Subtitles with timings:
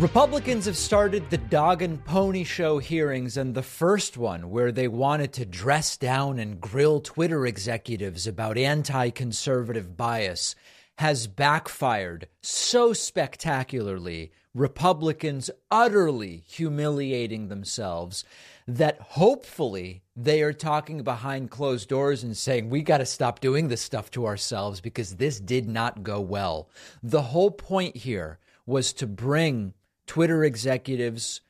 [0.00, 4.88] Republicans have started the dog and pony show hearings, and the first one, where they
[4.88, 10.54] wanted to dress down and grill Twitter executives about anti conservative bias,
[10.96, 18.24] has backfired so spectacularly, Republicans utterly humiliating themselves,
[18.66, 23.68] that hopefully they are talking behind closed doors and saying, we got to stop doing
[23.68, 26.70] this stuff to ourselves because this did not go well.
[27.02, 29.74] The whole point here was to bring
[30.10, 31.40] Twitter executives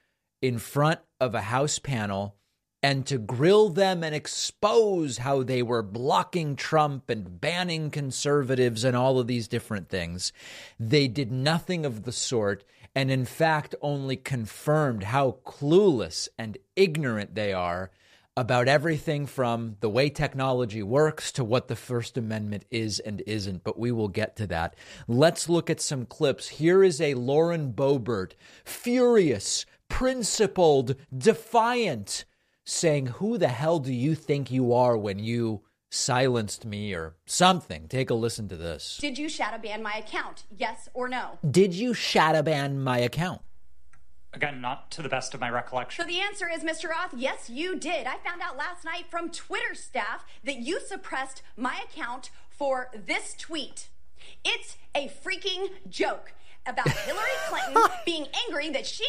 [0.42, 2.36] in front of a House panel
[2.82, 8.94] and to grill them and expose how they were blocking Trump and banning conservatives and
[8.94, 10.30] all of these different things.
[10.78, 12.62] They did nothing of the sort,
[12.94, 17.90] and in fact, only confirmed how clueless and ignorant they are
[18.36, 23.64] about everything from the way technology works to what the First Amendment is and isn't,
[23.64, 24.76] but we will get to that.
[25.08, 26.48] Let's look at some clips.
[26.48, 28.32] Here is a Lauren Boebert,
[28.64, 32.24] furious, principled, defiant,
[32.64, 37.88] saying, Who the hell do you think you are when you silenced me or something?
[37.88, 38.96] Take a listen to this.
[39.00, 40.44] Did you shadow ban my account?
[40.56, 41.38] Yes or no?
[41.50, 43.42] Did you shadow ban my account?
[44.32, 46.04] Again, not to the best of my recollection.
[46.04, 46.88] So the answer is, Mr.
[46.88, 48.06] Roth, yes, you did.
[48.06, 53.34] I found out last night from Twitter staff that you suppressed my account for this
[53.34, 53.88] tweet.
[54.44, 56.32] It's a freaking joke
[56.64, 59.04] about Hillary Clinton being angry that she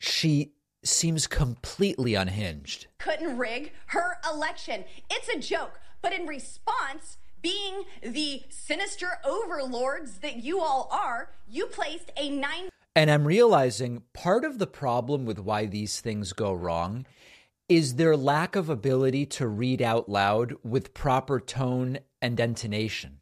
[0.00, 2.86] She seems completely unhinged.
[2.98, 4.84] couldn't rig her election.
[5.10, 5.80] It's a joke.
[6.00, 12.68] But in response, being the sinister overlords that you all are, you placed a nine
[12.96, 17.06] And I'm realizing part of the problem with why these things go wrong
[17.68, 23.20] is their lack of ability to read out loud with proper tone and intonation.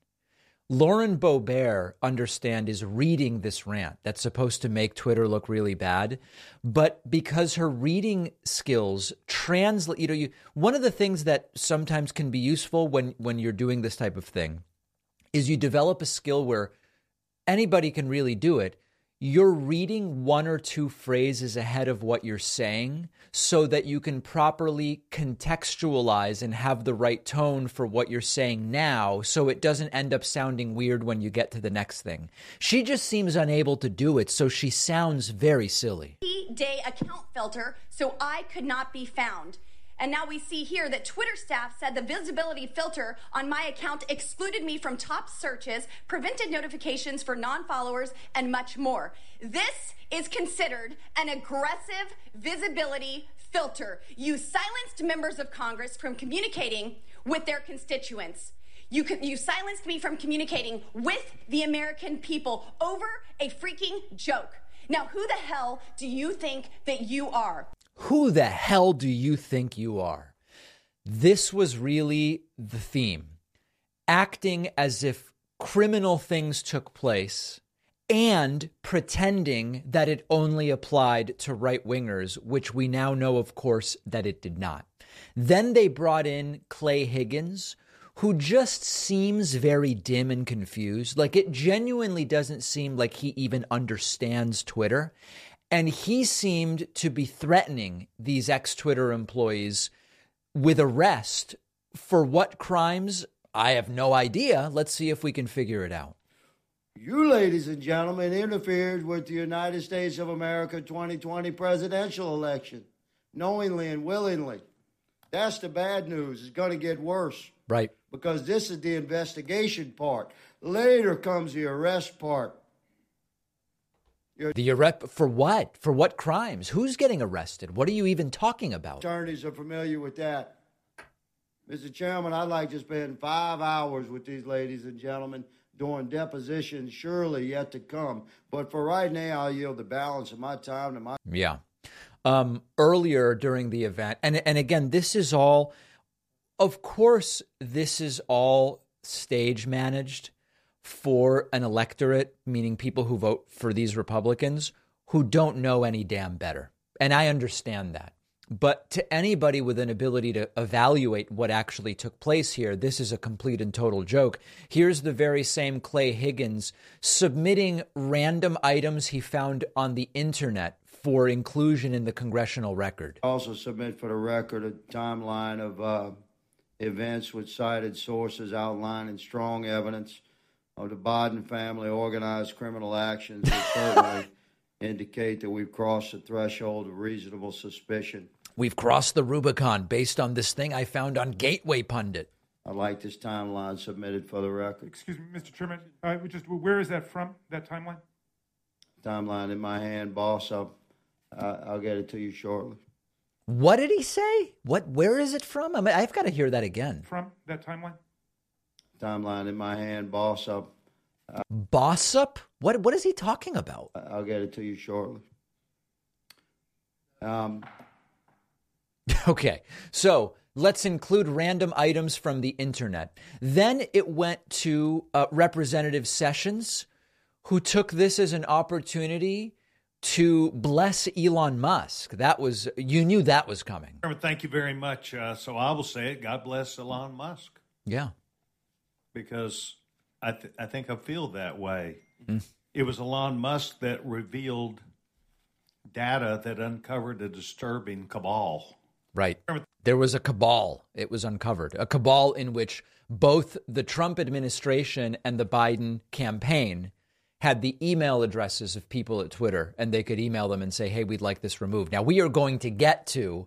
[0.71, 6.21] Lauren Boebert, understand, is reading this rant that's supposed to make Twitter look really bad.
[6.63, 12.13] But because her reading skills translate, you know, you, one of the things that sometimes
[12.13, 14.63] can be useful when, when you're doing this type of thing
[15.33, 16.71] is you develop a skill where
[17.49, 18.81] anybody can really do it.
[19.27, 24.21] You're reading one or two phrases ahead of what you're saying so that you can
[24.21, 29.89] properly contextualize and have the right tone for what you're saying now so it doesn't
[29.89, 32.29] end up sounding weird when you get to the next thing.
[32.59, 36.19] She just seems unable to do it, so she sounds very silly.
[36.53, 39.57] day account filter so I could not be found.
[39.99, 44.05] And now we see here that Twitter staff said the visibility filter on my account
[44.09, 49.13] excluded me from top searches, prevented notifications for non followers, and much more.
[49.41, 54.01] This is considered an aggressive visibility filter.
[54.17, 58.53] You silenced members of Congress from communicating with their constituents.
[58.91, 63.07] You, you silenced me from communicating with the American people over
[63.41, 64.53] a freaking joke.
[64.89, 67.67] Now, who the hell do you think that you are?
[67.97, 70.35] Who the hell do you think you are?
[71.05, 73.39] This was really the theme.
[74.09, 77.61] Acting as if criminal things took place
[78.11, 83.97] and pretending that it only applied to right wingers, which we now know, of course,
[84.05, 84.87] that it did not.
[85.35, 87.77] Then they brought in Clay Higgins,
[88.17, 91.19] who just seems very dim and confused.
[91.19, 95.13] Like it genuinely doesn't seem like he even understands Twitter.
[95.75, 99.91] And he seemed to be threatening these ex Twitter employees
[100.55, 101.57] with arrest
[101.97, 103.27] for what crimes?
[103.53, 104.71] I have no idea.
[104.73, 106.15] Let's see if we can figure it out.
[106.97, 112.85] You, ladies and gentlemen, interfered with the United States of America 2020 presidential election,
[113.35, 114.61] knowingly and willingly.
[115.33, 116.43] That's the bad news.
[116.43, 117.51] It's going to get worse.
[117.67, 117.91] Right.
[118.13, 120.31] Because this is the investigation part.
[120.61, 122.55] Later comes the arrest part.
[124.37, 125.77] The arrest for what?
[125.77, 126.71] For what crimes?
[126.71, 127.77] Who's getting arrested?
[127.77, 128.99] What are you even talking about?
[128.99, 130.57] Attorneys are familiar with that.
[131.71, 131.93] Mr.
[131.93, 135.45] Chairman, I'd like to spend five hours with these ladies and gentlemen
[135.79, 138.25] doing depositions, surely yet to come.
[138.51, 141.17] But for right now, I'll yield the balance of my time to my.
[141.31, 141.59] Yeah.
[142.25, 145.75] Um, earlier during the event, and and again, this is all,
[146.59, 150.31] of course, this is all stage managed
[150.85, 154.73] for an electorate, meaning people who vote for these Republicans
[155.09, 156.71] who don't know any damn better.
[157.01, 158.13] And I understand that.
[158.51, 163.11] But to anybody with an ability to evaluate what actually took place here, this is
[163.11, 164.39] a complete and total joke.
[164.69, 171.27] Here's the very same Clay Higgins submitting random items he found on the internet for
[171.27, 173.19] inclusion in the congressional record.
[173.23, 176.11] Also, submit for the record a timeline of uh,
[176.81, 180.21] events with cited sources outlining strong evidence
[180.77, 184.27] of the Biden family organized criminal actions, which certainly
[184.81, 188.29] indicate that we've crossed the threshold of reasonable suspicion.
[188.57, 192.31] We've crossed the Rubicon based on this thing I found on Gateway Pundit.
[192.67, 194.89] I like this timeline submitted for the record.
[194.89, 195.53] Excuse me, Mr.
[195.53, 197.99] Chairman, uh, just where is that from, that timeline?
[199.03, 200.51] Timeline in my hand, boss.
[200.51, 200.75] I'll,
[201.37, 202.77] I'll get it to you shortly.
[203.47, 204.55] What did he say?
[204.65, 204.89] What?
[204.89, 205.77] Where is it from?
[205.77, 207.03] I mean, I've got to hear that again.
[207.03, 207.93] From that timeline?
[209.01, 210.49] Timeline in my hand, boss.
[210.49, 210.71] I'll,
[211.51, 212.39] Boss up?
[212.61, 212.81] What?
[212.81, 213.91] What is he talking about?
[214.11, 215.21] I'll get it to you shortly.
[217.23, 217.65] Um,
[219.29, 223.17] Okay, so let's include random items from the internet.
[223.41, 226.87] Then it went to uh, Representative Sessions,
[227.45, 229.55] who took this as an opportunity
[230.03, 232.13] to bless Elon Musk.
[232.13, 233.99] That was, you knew that was coming.
[234.21, 235.15] Thank you very much.
[235.15, 236.23] Uh, so I will say it.
[236.23, 238.09] God bless Elon Musk Yeah.
[239.15, 239.77] Because
[240.21, 241.97] I, th- I think I feel that way.
[242.27, 242.39] Hmm.
[242.75, 244.81] It was Elon Musk that revealed
[245.93, 248.79] data that uncovered a disturbing cabal.
[249.15, 249.39] Right.
[249.85, 250.85] There was a cabal.
[250.95, 251.77] It was uncovered.
[251.79, 256.91] A cabal in which both the Trump administration and the Biden campaign
[257.41, 260.89] had the email addresses of people at Twitter, and they could email them and say,
[260.89, 261.93] hey, we'd like this removed.
[261.93, 263.47] Now, we are going to get to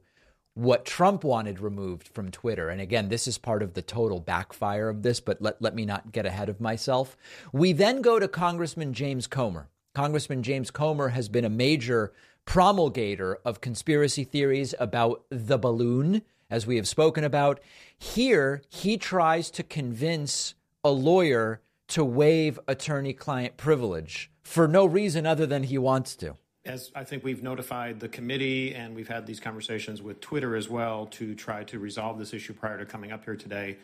[0.57, 2.69] what Trump wanted removed from Twitter.
[2.69, 5.85] And again, this is part of the total backfire of this, but let, let me
[5.85, 7.15] not get ahead of myself.
[7.53, 9.69] We then go to Congressman James Comer.
[9.93, 12.11] Congressman James Comer has been a major
[12.45, 17.59] promulgator of conspiracy theories about the balloon, as we have spoken about.
[17.95, 25.27] Here, he tries to convince a lawyer to waive attorney client privilege for no reason
[25.27, 26.35] other than he wants to.
[26.67, 30.69] As I think we've notified the committee and we've had these conversations with Twitter as
[30.69, 33.77] well to try to resolve this issue prior to coming up here today.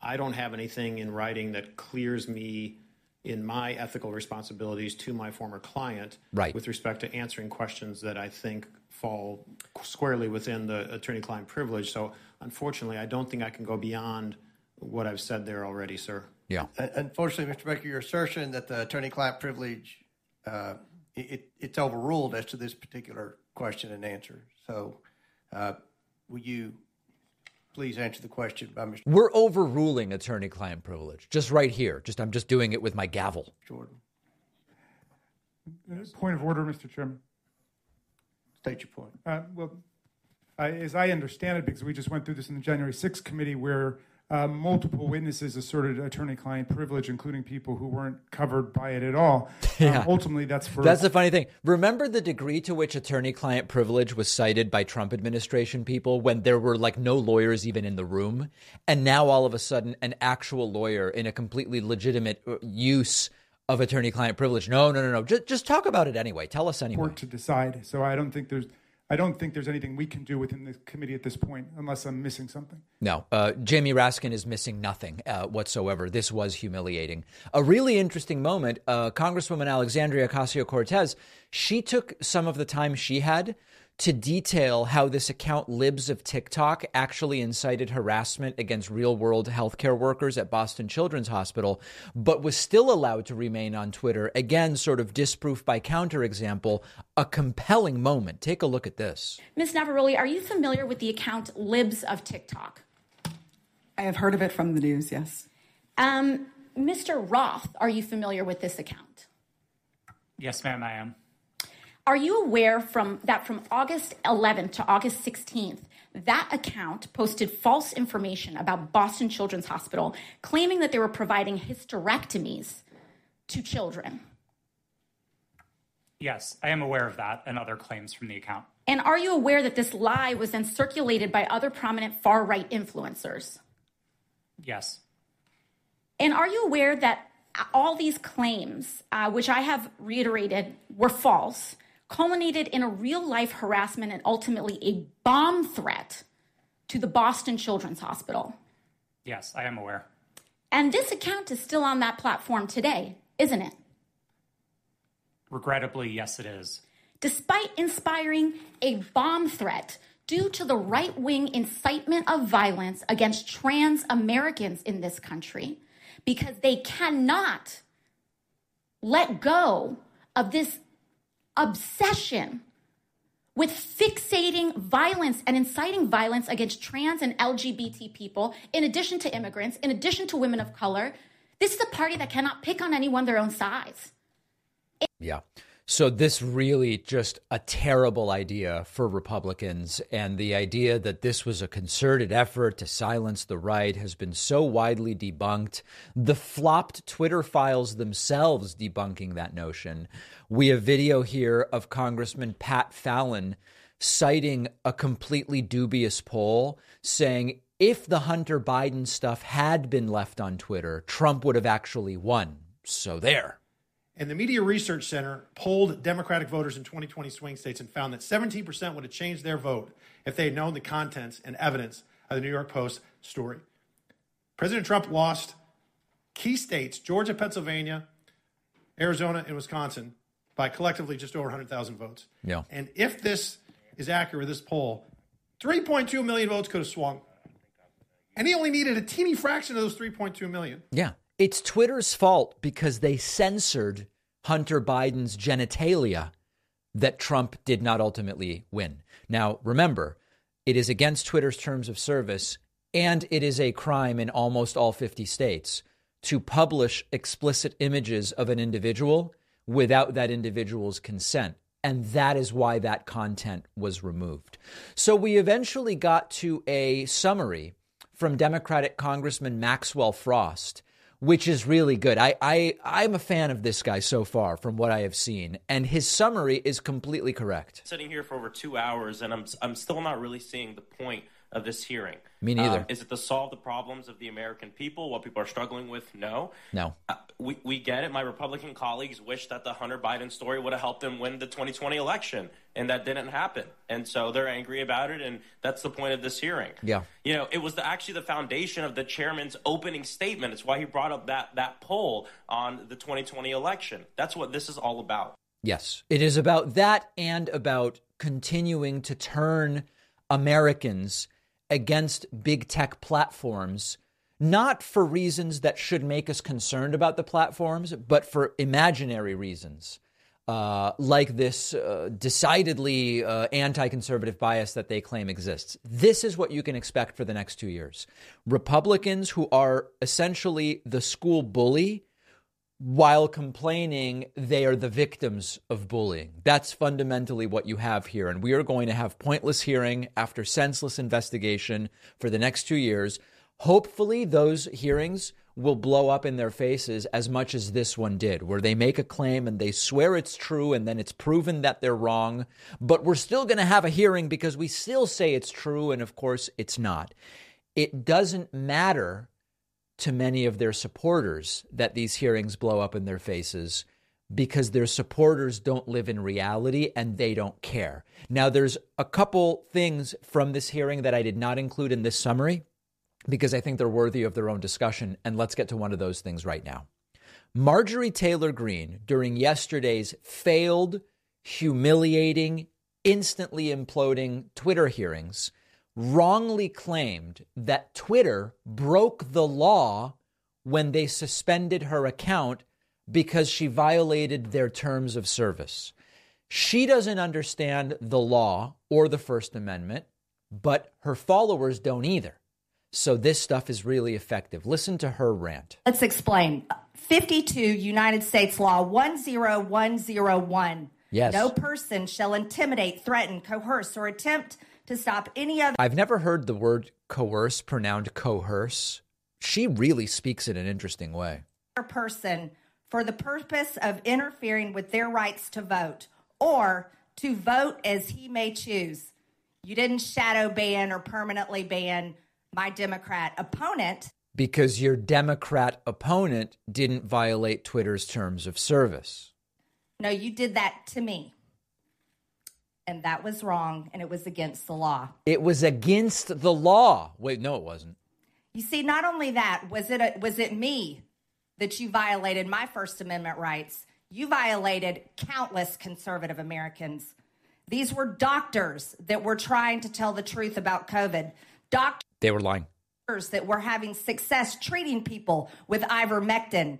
[0.00, 2.76] I don't have anything in writing that clears me
[3.24, 6.54] in my ethical responsibilities to my former client Right.
[6.54, 9.44] with respect to answering questions that I think fall
[9.82, 11.90] squarely within the attorney client privilege.
[11.92, 14.36] So unfortunately, I don't think I can go beyond
[14.76, 16.24] what I've said there already, sir.
[16.48, 16.66] Yeah.
[16.78, 17.64] Unfortunately, Mr.
[17.64, 20.04] Baker, your assertion that the attorney-client privilege,
[20.46, 20.74] uh,
[21.16, 24.44] it, it- it's overruled as to this particular question and answer.
[24.66, 24.98] So,
[25.52, 25.74] uh,
[26.28, 26.74] will you
[27.74, 29.02] please answer the question by Mr.
[29.06, 32.00] We're overruling attorney client privilege just right here.
[32.04, 33.54] Just I'm just doing it with my gavel.
[33.66, 33.96] Jordan?
[35.90, 36.88] Uh, Point of order, Mr.
[36.90, 37.18] Chairman.
[38.58, 39.18] State your point.
[39.24, 39.72] Uh, Well,
[40.58, 43.24] I- as I understand it, because we just went through this in the January 6th
[43.24, 49.02] committee where uh, multiple witnesses asserted attorney-client privilege, including people who weren't covered by it
[49.02, 49.50] at all.
[49.78, 50.00] Yeah.
[50.00, 51.48] Um, ultimately, that's for That's the funny thing.
[51.62, 56.44] Remember the degree to which attorney client privilege was cited by Trump administration people when
[56.44, 58.48] there were like no lawyers even in the room?
[58.88, 63.28] And now all of a sudden, an actual lawyer in a completely legitimate uh, use
[63.68, 64.66] of attorney client privilege.
[64.66, 65.22] No, no, no, no.
[65.22, 66.46] Just, just talk about it anyway.
[66.46, 67.00] Tell us anyway.
[67.00, 67.84] court to decide.
[67.84, 68.66] So I don't think there's
[69.08, 72.06] I don't think there's anything we can do within the committee at this point, unless
[72.06, 72.82] I'm missing something.
[73.00, 76.10] No, uh, Jamie Raskin is missing nothing uh, whatsoever.
[76.10, 77.24] This was humiliating.
[77.54, 78.80] A really interesting moment.
[78.86, 81.14] Uh, Congresswoman Alexandria Ocasio Cortez,
[81.50, 83.54] she took some of the time she had
[83.98, 89.96] to detail how this account Libs of TikTok actually incited harassment against real world healthcare
[89.96, 91.80] workers at Boston Children's Hospital,
[92.14, 94.30] but was still allowed to remain on Twitter.
[94.34, 96.82] Again, sort of disproof by counterexample,
[97.16, 98.40] a compelling moment.
[98.40, 99.40] Take a look at this.
[99.56, 99.72] Ms.
[99.72, 102.82] Navaroli, are you familiar with the account Libs of TikTok?
[103.96, 105.48] I have heard of it from the news, yes.
[105.96, 107.24] Um, Mr.
[107.26, 109.26] Roth, are you familiar with this account?
[110.38, 111.14] Yes, ma'am, I am.
[112.06, 115.80] Are you aware from that from August 11th to August 16th,
[116.14, 122.82] that account posted false information about Boston Children's Hospital, claiming that they were providing hysterectomies
[123.48, 124.20] to children?
[126.20, 128.64] Yes, I am aware of that and other claims from the account.
[128.86, 132.70] And are you aware that this lie was then circulated by other prominent far right
[132.70, 133.58] influencers?
[134.62, 135.00] Yes.
[136.20, 137.28] And are you aware that
[137.74, 141.74] all these claims, uh, which I have reiterated were false,
[142.08, 146.22] culminated in a real life harassment and ultimately a bomb threat
[146.88, 148.56] to the Boston Children's Hospital?
[149.24, 150.06] Yes, I am aware.
[150.70, 153.74] And this account is still on that platform today, isn't it?
[155.50, 156.82] Regrettably, yes, it is.
[157.20, 164.04] Despite inspiring a bomb threat due to the right wing incitement of violence against trans
[164.10, 165.78] Americans in this country,
[166.24, 167.80] because they cannot
[169.02, 169.96] let go
[170.34, 170.78] of this
[171.56, 172.62] obsession
[173.54, 179.78] with fixating violence and inciting violence against trans and LGBT people, in addition to immigrants,
[179.78, 181.14] in addition to women of color.
[181.58, 184.12] This is a party that cannot pick on anyone their own size.
[185.18, 185.40] Yeah.
[185.88, 190.00] So, this really just a terrible idea for Republicans.
[190.10, 194.32] And the idea that this was a concerted effort to silence the right has been
[194.32, 195.82] so widely debunked.
[196.16, 200.08] The flopped Twitter files themselves debunking that notion.
[200.48, 203.54] We have video here of Congressman Pat Fallon
[204.00, 210.58] citing a completely dubious poll saying if the Hunter Biden stuff had been left on
[210.58, 212.56] Twitter, Trump would have actually won.
[212.82, 213.60] So, there.
[214.16, 218.20] And the Media Research Center polled Democratic voters in 2020 swing states and found that
[218.20, 219.94] 17% would have changed their vote
[220.24, 223.58] if they had known the contents and evidence of the New York Post story.
[224.56, 225.54] President Trump lost
[226.34, 228.08] key states, Georgia, Pennsylvania,
[228.98, 230.14] Arizona, and Wisconsin,
[230.54, 232.26] by collectively just over 100,000 votes.
[232.42, 232.62] Yeah.
[232.70, 233.58] And if this
[233.98, 235.06] is accurate, this poll,
[235.60, 237.20] 3.2 million votes could have swung.
[238.34, 240.82] And he only needed a teeny fraction of those 3.2 million.
[240.90, 241.12] Yeah.
[241.38, 244.06] It's Twitter's fault because they censored
[244.46, 246.32] Hunter Biden's genitalia
[246.94, 249.02] that Trump did not ultimately win.
[249.28, 250.16] Now, remember,
[250.64, 252.56] it is against Twitter's terms of service
[252.94, 255.82] and it is a crime in almost all 50 states
[256.22, 259.34] to publish explicit images of an individual
[259.66, 261.56] without that individual's consent.
[261.84, 264.56] And that is why that content was removed.
[264.94, 267.74] So we eventually got to a summary
[268.14, 270.82] from Democratic Congressman Maxwell Frost
[271.20, 272.18] which is really good.
[272.18, 275.58] I, I I'm a fan of this guy so far from what I have seen,
[275.68, 277.82] and his summary is completely correct.
[277.84, 281.24] Sitting here for over two hours, and I'm I'm still not really seeing the point
[281.52, 282.18] of this hearing.
[282.46, 282.78] Me neither.
[282.78, 285.88] Um, is it to solve the problems of the American people, what people are struggling
[285.88, 286.14] with?
[286.14, 286.52] No.
[286.72, 286.94] No.
[287.08, 288.12] Uh, we, we get it.
[288.12, 291.46] My Republican colleagues wish that the Hunter Biden story would have helped them win the
[291.46, 293.64] 2020 election, and that didn't happen.
[293.88, 296.70] And so they're angry about it, and that's the point of this hearing.
[296.84, 297.02] Yeah.
[297.24, 300.52] You know, it was the, actually the foundation of the chairman's opening statement.
[300.52, 304.06] It's why he brought up that, that poll on the 2020 election.
[304.14, 305.34] That's what this is all about.
[305.64, 306.04] Yes.
[306.08, 309.82] It is about that and about continuing to turn
[310.30, 311.26] Americans
[311.70, 313.98] against big tech platforms,
[314.38, 320.00] not for reasons that should make us concerned about the platforms, but for imaginary reasons.
[320.48, 325.76] Uh, like this uh, decidedly uh, anti conservative bias that they claim exists.
[325.84, 328.06] This is what you can expect for the next two years.
[328.46, 332.04] Republicans who are essentially the school bully
[332.78, 336.32] while complaining they are the victims of bullying.
[336.44, 338.28] That's fundamentally what you have here.
[338.28, 341.88] And we are going to have pointless hearing after senseless investigation
[342.20, 343.18] for the next two years.
[343.60, 348.42] Hopefully, those hearings will blow up in their faces as much as this one did,
[348.42, 351.80] where they make a claim and they swear it's true and then it's proven that
[351.80, 352.44] they're wrong.
[352.78, 356.02] But we're still going to have a hearing because we still say it's true, and
[356.02, 357.14] of course, it's not.
[357.74, 359.30] It doesn't matter
[359.98, 363.84] to many of their supporters that these hearings blow up in their faces
[364.34, 368.04] because their supporters don't live in reality and they don't care.
[368.28, 372.18] Now, there's a couple things from this hearing that I did not include in this
[372.18, 372.62] summary
[373.28, 375.16] because I think they're worthy of their own discussion.
[375.24, 376.86] And let's get to one of those things right now.
[377.54, 381.00] Marjorie Taylor Greene, during yesterday's failed,
[381.42, 382.66] humiliating,
[383.04, 385.52] instantly imploding Twitter hearings,
[385.96, 390.14] wrongly claimed that Twitter broke the law
[390.62, 392.62] when they suspended her account
[393.10, 395.94] because she violated their terms of service.
[396.48, 400.04] She doesn't understand the law or the First Amendment,
[400.50, 402.34] but her followers don't either.
[402.92, 404.66] So this stuff is really effective.
[404.66, 405.78] Listen to her rant.
[405.86, 406.66] Let's explain.
[406.94, 410.90] 52 United States Law 10101.
[411.10, 411.32] Yes.
[411.32, 416.46] No person shall intimidate, threaten, coerce, or attempt to stop any other I've never heard
[416.46, 419.02] the word coerce pronounced coerce.
[419.40, 421.42] She really speaks in an interesting way.
[421.88, 422.50] person
[422.88, 426.08] for the purpose of interfering with their rights to vote
[426.40, 429.12] or to vote as he may choose.
[429.64, 432.14] You didn't shadow ban or permanently ban
[432.54, 434.10] my Democrat opponent.
[434.34, 439.32] Because your Democrat opponent didn't violate Twitter's terms of service.
[439.98, 441.34] No, you did that to me.
[442.86, 445.08] And that was wrong and it was against the law.
[445.24, 447.12] It was against the law.
[447.18, 447.96] Wait, no, it wasn't.
[448.54, 451.02] You see, not only that, was it a, was it me
[451.58, 453.86] that you violated my First Amendment rights?
[454.10, 457.14] You violated countless conservative Americans.
[457.68, 461.32] These were doctors that were trying to tell the truth about COVID.
[461.70, 462.66] Doctors They were lying.
[463.08, 466.78] that were having success treating people with ivermectin.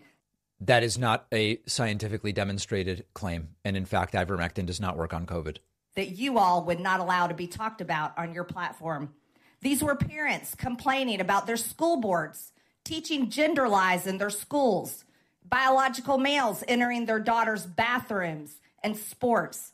[0.61, 3.51] That is not a scientifically demonstrated claim.
[3.65, 5.59] And in fact, ivermectin does not work on COVID.
[5.97, 9.13] That you all would not allow to be talked about on your platform.
[9.63, 12.53] These were parents complaining about their school boards
[12.85, 15.05] teaching gender lies in their schools,
[15.45, 19.73] biological males entering their daughters' bathrooms and sports.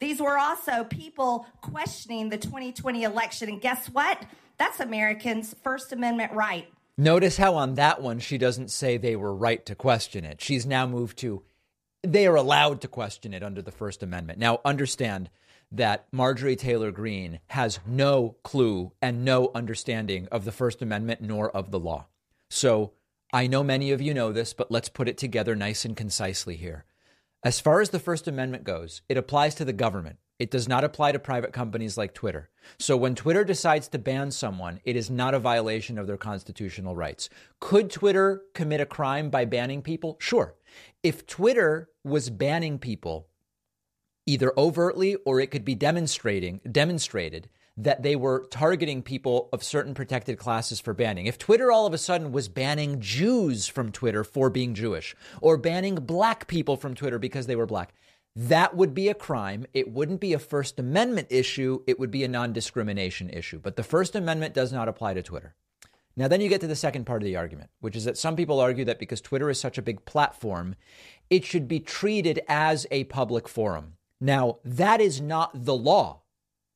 [0.00, 3.48] These were also people questioning the 2020 election.
[3.48, 4.22] And guess what?
[4.58, 6.68] That's Americans' First Amendment right.
[6.98, 10.42] Notice how on that one she doesn't say they were right to question it.
[10.42, 11.42] She's now moved to
[12.02, 14.38] they are allowed to question it under the First Amendment.
[14.38, 15.30] Now, understand
[15.72, 21.50] that Marjorie Taylor Greene has no clue and no understanding of the First Amendment nor
[21.50, 22.06] of the law.
[22.50, 22.92] So
[23.32, 26.56] I know many of you know this, but let's put it together nice and concisely
[26.56, 26.84] here.
[27.42, 30.18] As far as the First Amendment goes, it applies to the government.
[30.38, 32.50] It does not apply to private companies like Twitter.
[32.78, 36.94] So when Twitter decides to ban someone, it is not a violation of their constitutional
[36.94, 37.28] rights.
[37.60, 40.16] Could Twitter commit a crime by banning people?
[40.20, 40.54] Sure.
[41.02, 43.28] If Twitter was banning people
[44.26, 49.94] either overtly or it could be demonstrating demonstrated that they were targeting people of certain
[49.94, 51.26] protected classes for banning.
[51.26, 55.56] If Twitter all of a sudden was banning Jews from Twitter for being Jewish or
[55.56, 57.94] banning black people from Twitter because they were black,
[58.36, 59.66] that would be a crime.
[59.72, 63.58] It wouldn't be a First Amendment issue, it would be a non discrimination issue.
[63.58, 65.54] But the First Amendment does not apply to Twitter.
[66.14, 68.36] Now, then you get to the second part of the argument, which is that some
[68.36, 70.74] people argue that because Twitter is such a big platform,
[71.30, 73.94] it should be treated as a public forum.
[74.22, 76.20] Now, that is not the law.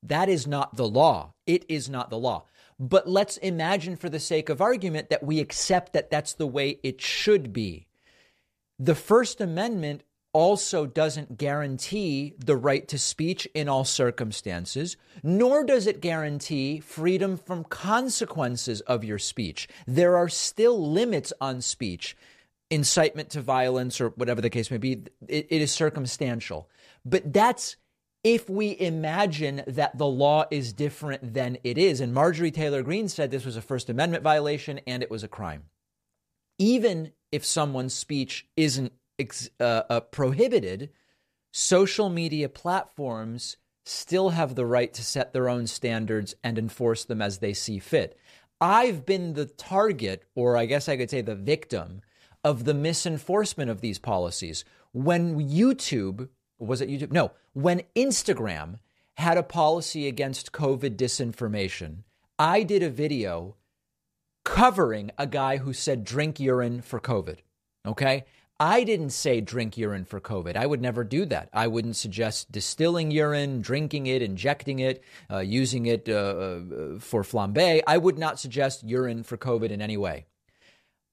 [0.03, 1.35] That is not the law.
[1.47, 2.47] It is not the law.
[2.77, 6.81] But let's imagine, for the sake of argument, that we accept that that's the way
[6.83, 7.87] it should be.
[8.81, 15.87] The First Amendment also doesn't guarantee the right to speech in all circumstances, nor does
[15.87, 19.69] it guarantee freedom from consequences of your speech.
[19.87, 22.17] There are still limits on speech.
[22.71, 26.69] Incitement to violence, or whatever the case may be, it, it is circumstantial.
[27.07, 27.77] But that's
[28.25, 32.01] if we imagine that the law is different than it is.
[32.01, 35.29] And Marjorie Taylor Greene said this was a First Amendment violation and it was a
[35.29, 35.63] crime.
[36.59, 38.93] Even if someone's speech isn't
[39.61, 40.91] uh, uh, prohibited,
[41.53, 47.23] social media platforms still have the right to set their own standards and enforce them
[47.23, 48.19] as they see fit.
[48.61, 52.03] I've been the target, or I guess I could say the victim,
[52.43, 54.65] of the misenforcement of these policies.
[54.93, 56.29] When YouTube,
[56.59, 57.13] was it YouTube?
[57.13, 58.79] No, when Instagram
[59.15, 62.05] had a policy against COVID disinformation,
[62.39, 63.57] I did a video
[64.45, 67.39] covering a guy who said drink urine for COVID.
[67.87, 68.25] Okay.
[68.59, 70.57] I didn't say drink urine for COVID.
[70.57, 71.51] I would never do that.
[71.53, 77.23] I wouldn't suggest distilling urine, drinking it, injecting it, uh, using it uh, uh, for
[77.23, 77.83] flambe.
[77.87, 80.25] I would not suggest urine for COVID in any way.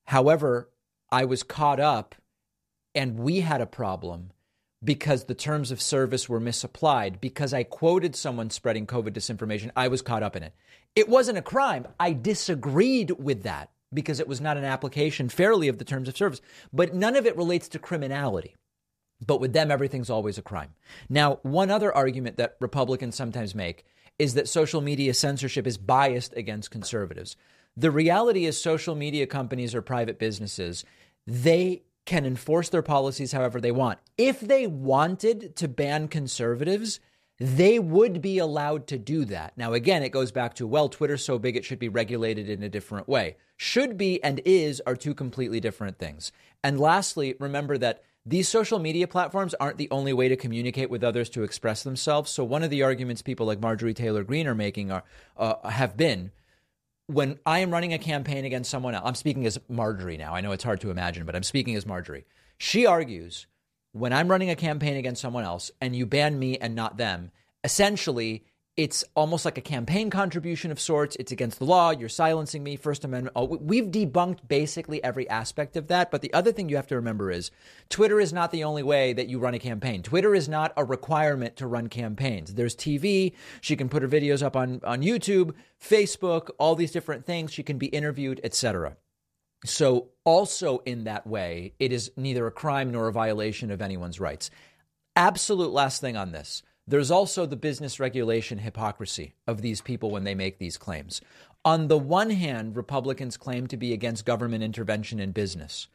[0.06, 0.70] However,
[1.12, 2.16] I was caught up
[2.96, 4.32] and we had a problem
[4.84, 7.22] because the terms of service were misapplied.
[7.22, 10.54] Because I quoted someone spreading COVID disinformation, I was caught up in it.
[10.96, 11.88] It wasn't a crime.
[12.00, 16.17] I disagreed with that because it was not an application fairly of the terms of
[16.17, 16.41] service.
[16.72, 18.56] But none of it relates to criminality.
[19.26, 20.74] But with them, everything's always a crime.
[21.10, 23.86] Now, one other argument that Republicans sometimes make
[24.19, 27.36] is that social media censorship is biased against conservatives.
[27.76, 30.84] The reality is, social media companies are private businesses.
[31.26, 34.00] They can enforce their policies however they want.
[34.18, 37.00] If they wanted to ban conservatives,
[37.39, 39.54] they would be allowed to do that.
[39.58, 42.62] Now, again, it goes back to, well, Twitter's so big it should be regulated in
[42.62, 43.38] a different way.
[43.58, 46.32] Should be and is are two completely different things.
[46.63, 51.04] And lastly, remember that these social media platforms aren't the only way to communicate with
[51.04, 52.32] others to express themselves.
[52.32, 55.04] So, one of the arguments people like Marjorie Taylor Greene are making are,
[55.36, 56.32] uh, have been
[57.08, 60.34] when I am running a campaign against someone else, I'm speaking as Marjorie now.
[60.34, 62.26] I know it's hard to imagine, but I'm speaking as Marjorie.
[62.58, 63.48] She argues
[63.92, 67.32] when I'm running a campaign against someone else and you ban me and not them,
[67.63, 71.16] essentially it's almost like a campaign contribution of sorts.
[71.20, 71.92] It's against the law.
[71.92, 72.76] You're silencing me.
[72.76, 73.34] First Amendment.
[73.36, 76.10] Oh, we've debunked basically every aspect of that.
[76.10, 77.52] But the other thing you have to remember is
[77.90, 80.02] Twitter is not the only way that you run a campaign.
[80.02, 82.56] Twitter is not a requirement to run campaigns.
[82.56, 83.34] There's TV.
[83.62, 87.54] She can put her videos up on, on YouTube, Facebook, all these different things.
[87.54, 88.98] She can be interviewed, etc.
[89.66, 94.20] So, also in that way, it is neither a crime nor a violation of anyone's
[94.20, 94.50] rights.
[95.16, 96.64] Absolute last thing on this.
[96.86, 101.22] There's also the business regulation hypocrisy of these people when they make these claims.
[101.63, 105.88] On the one hand, Republicans claim to be against government intervention in business.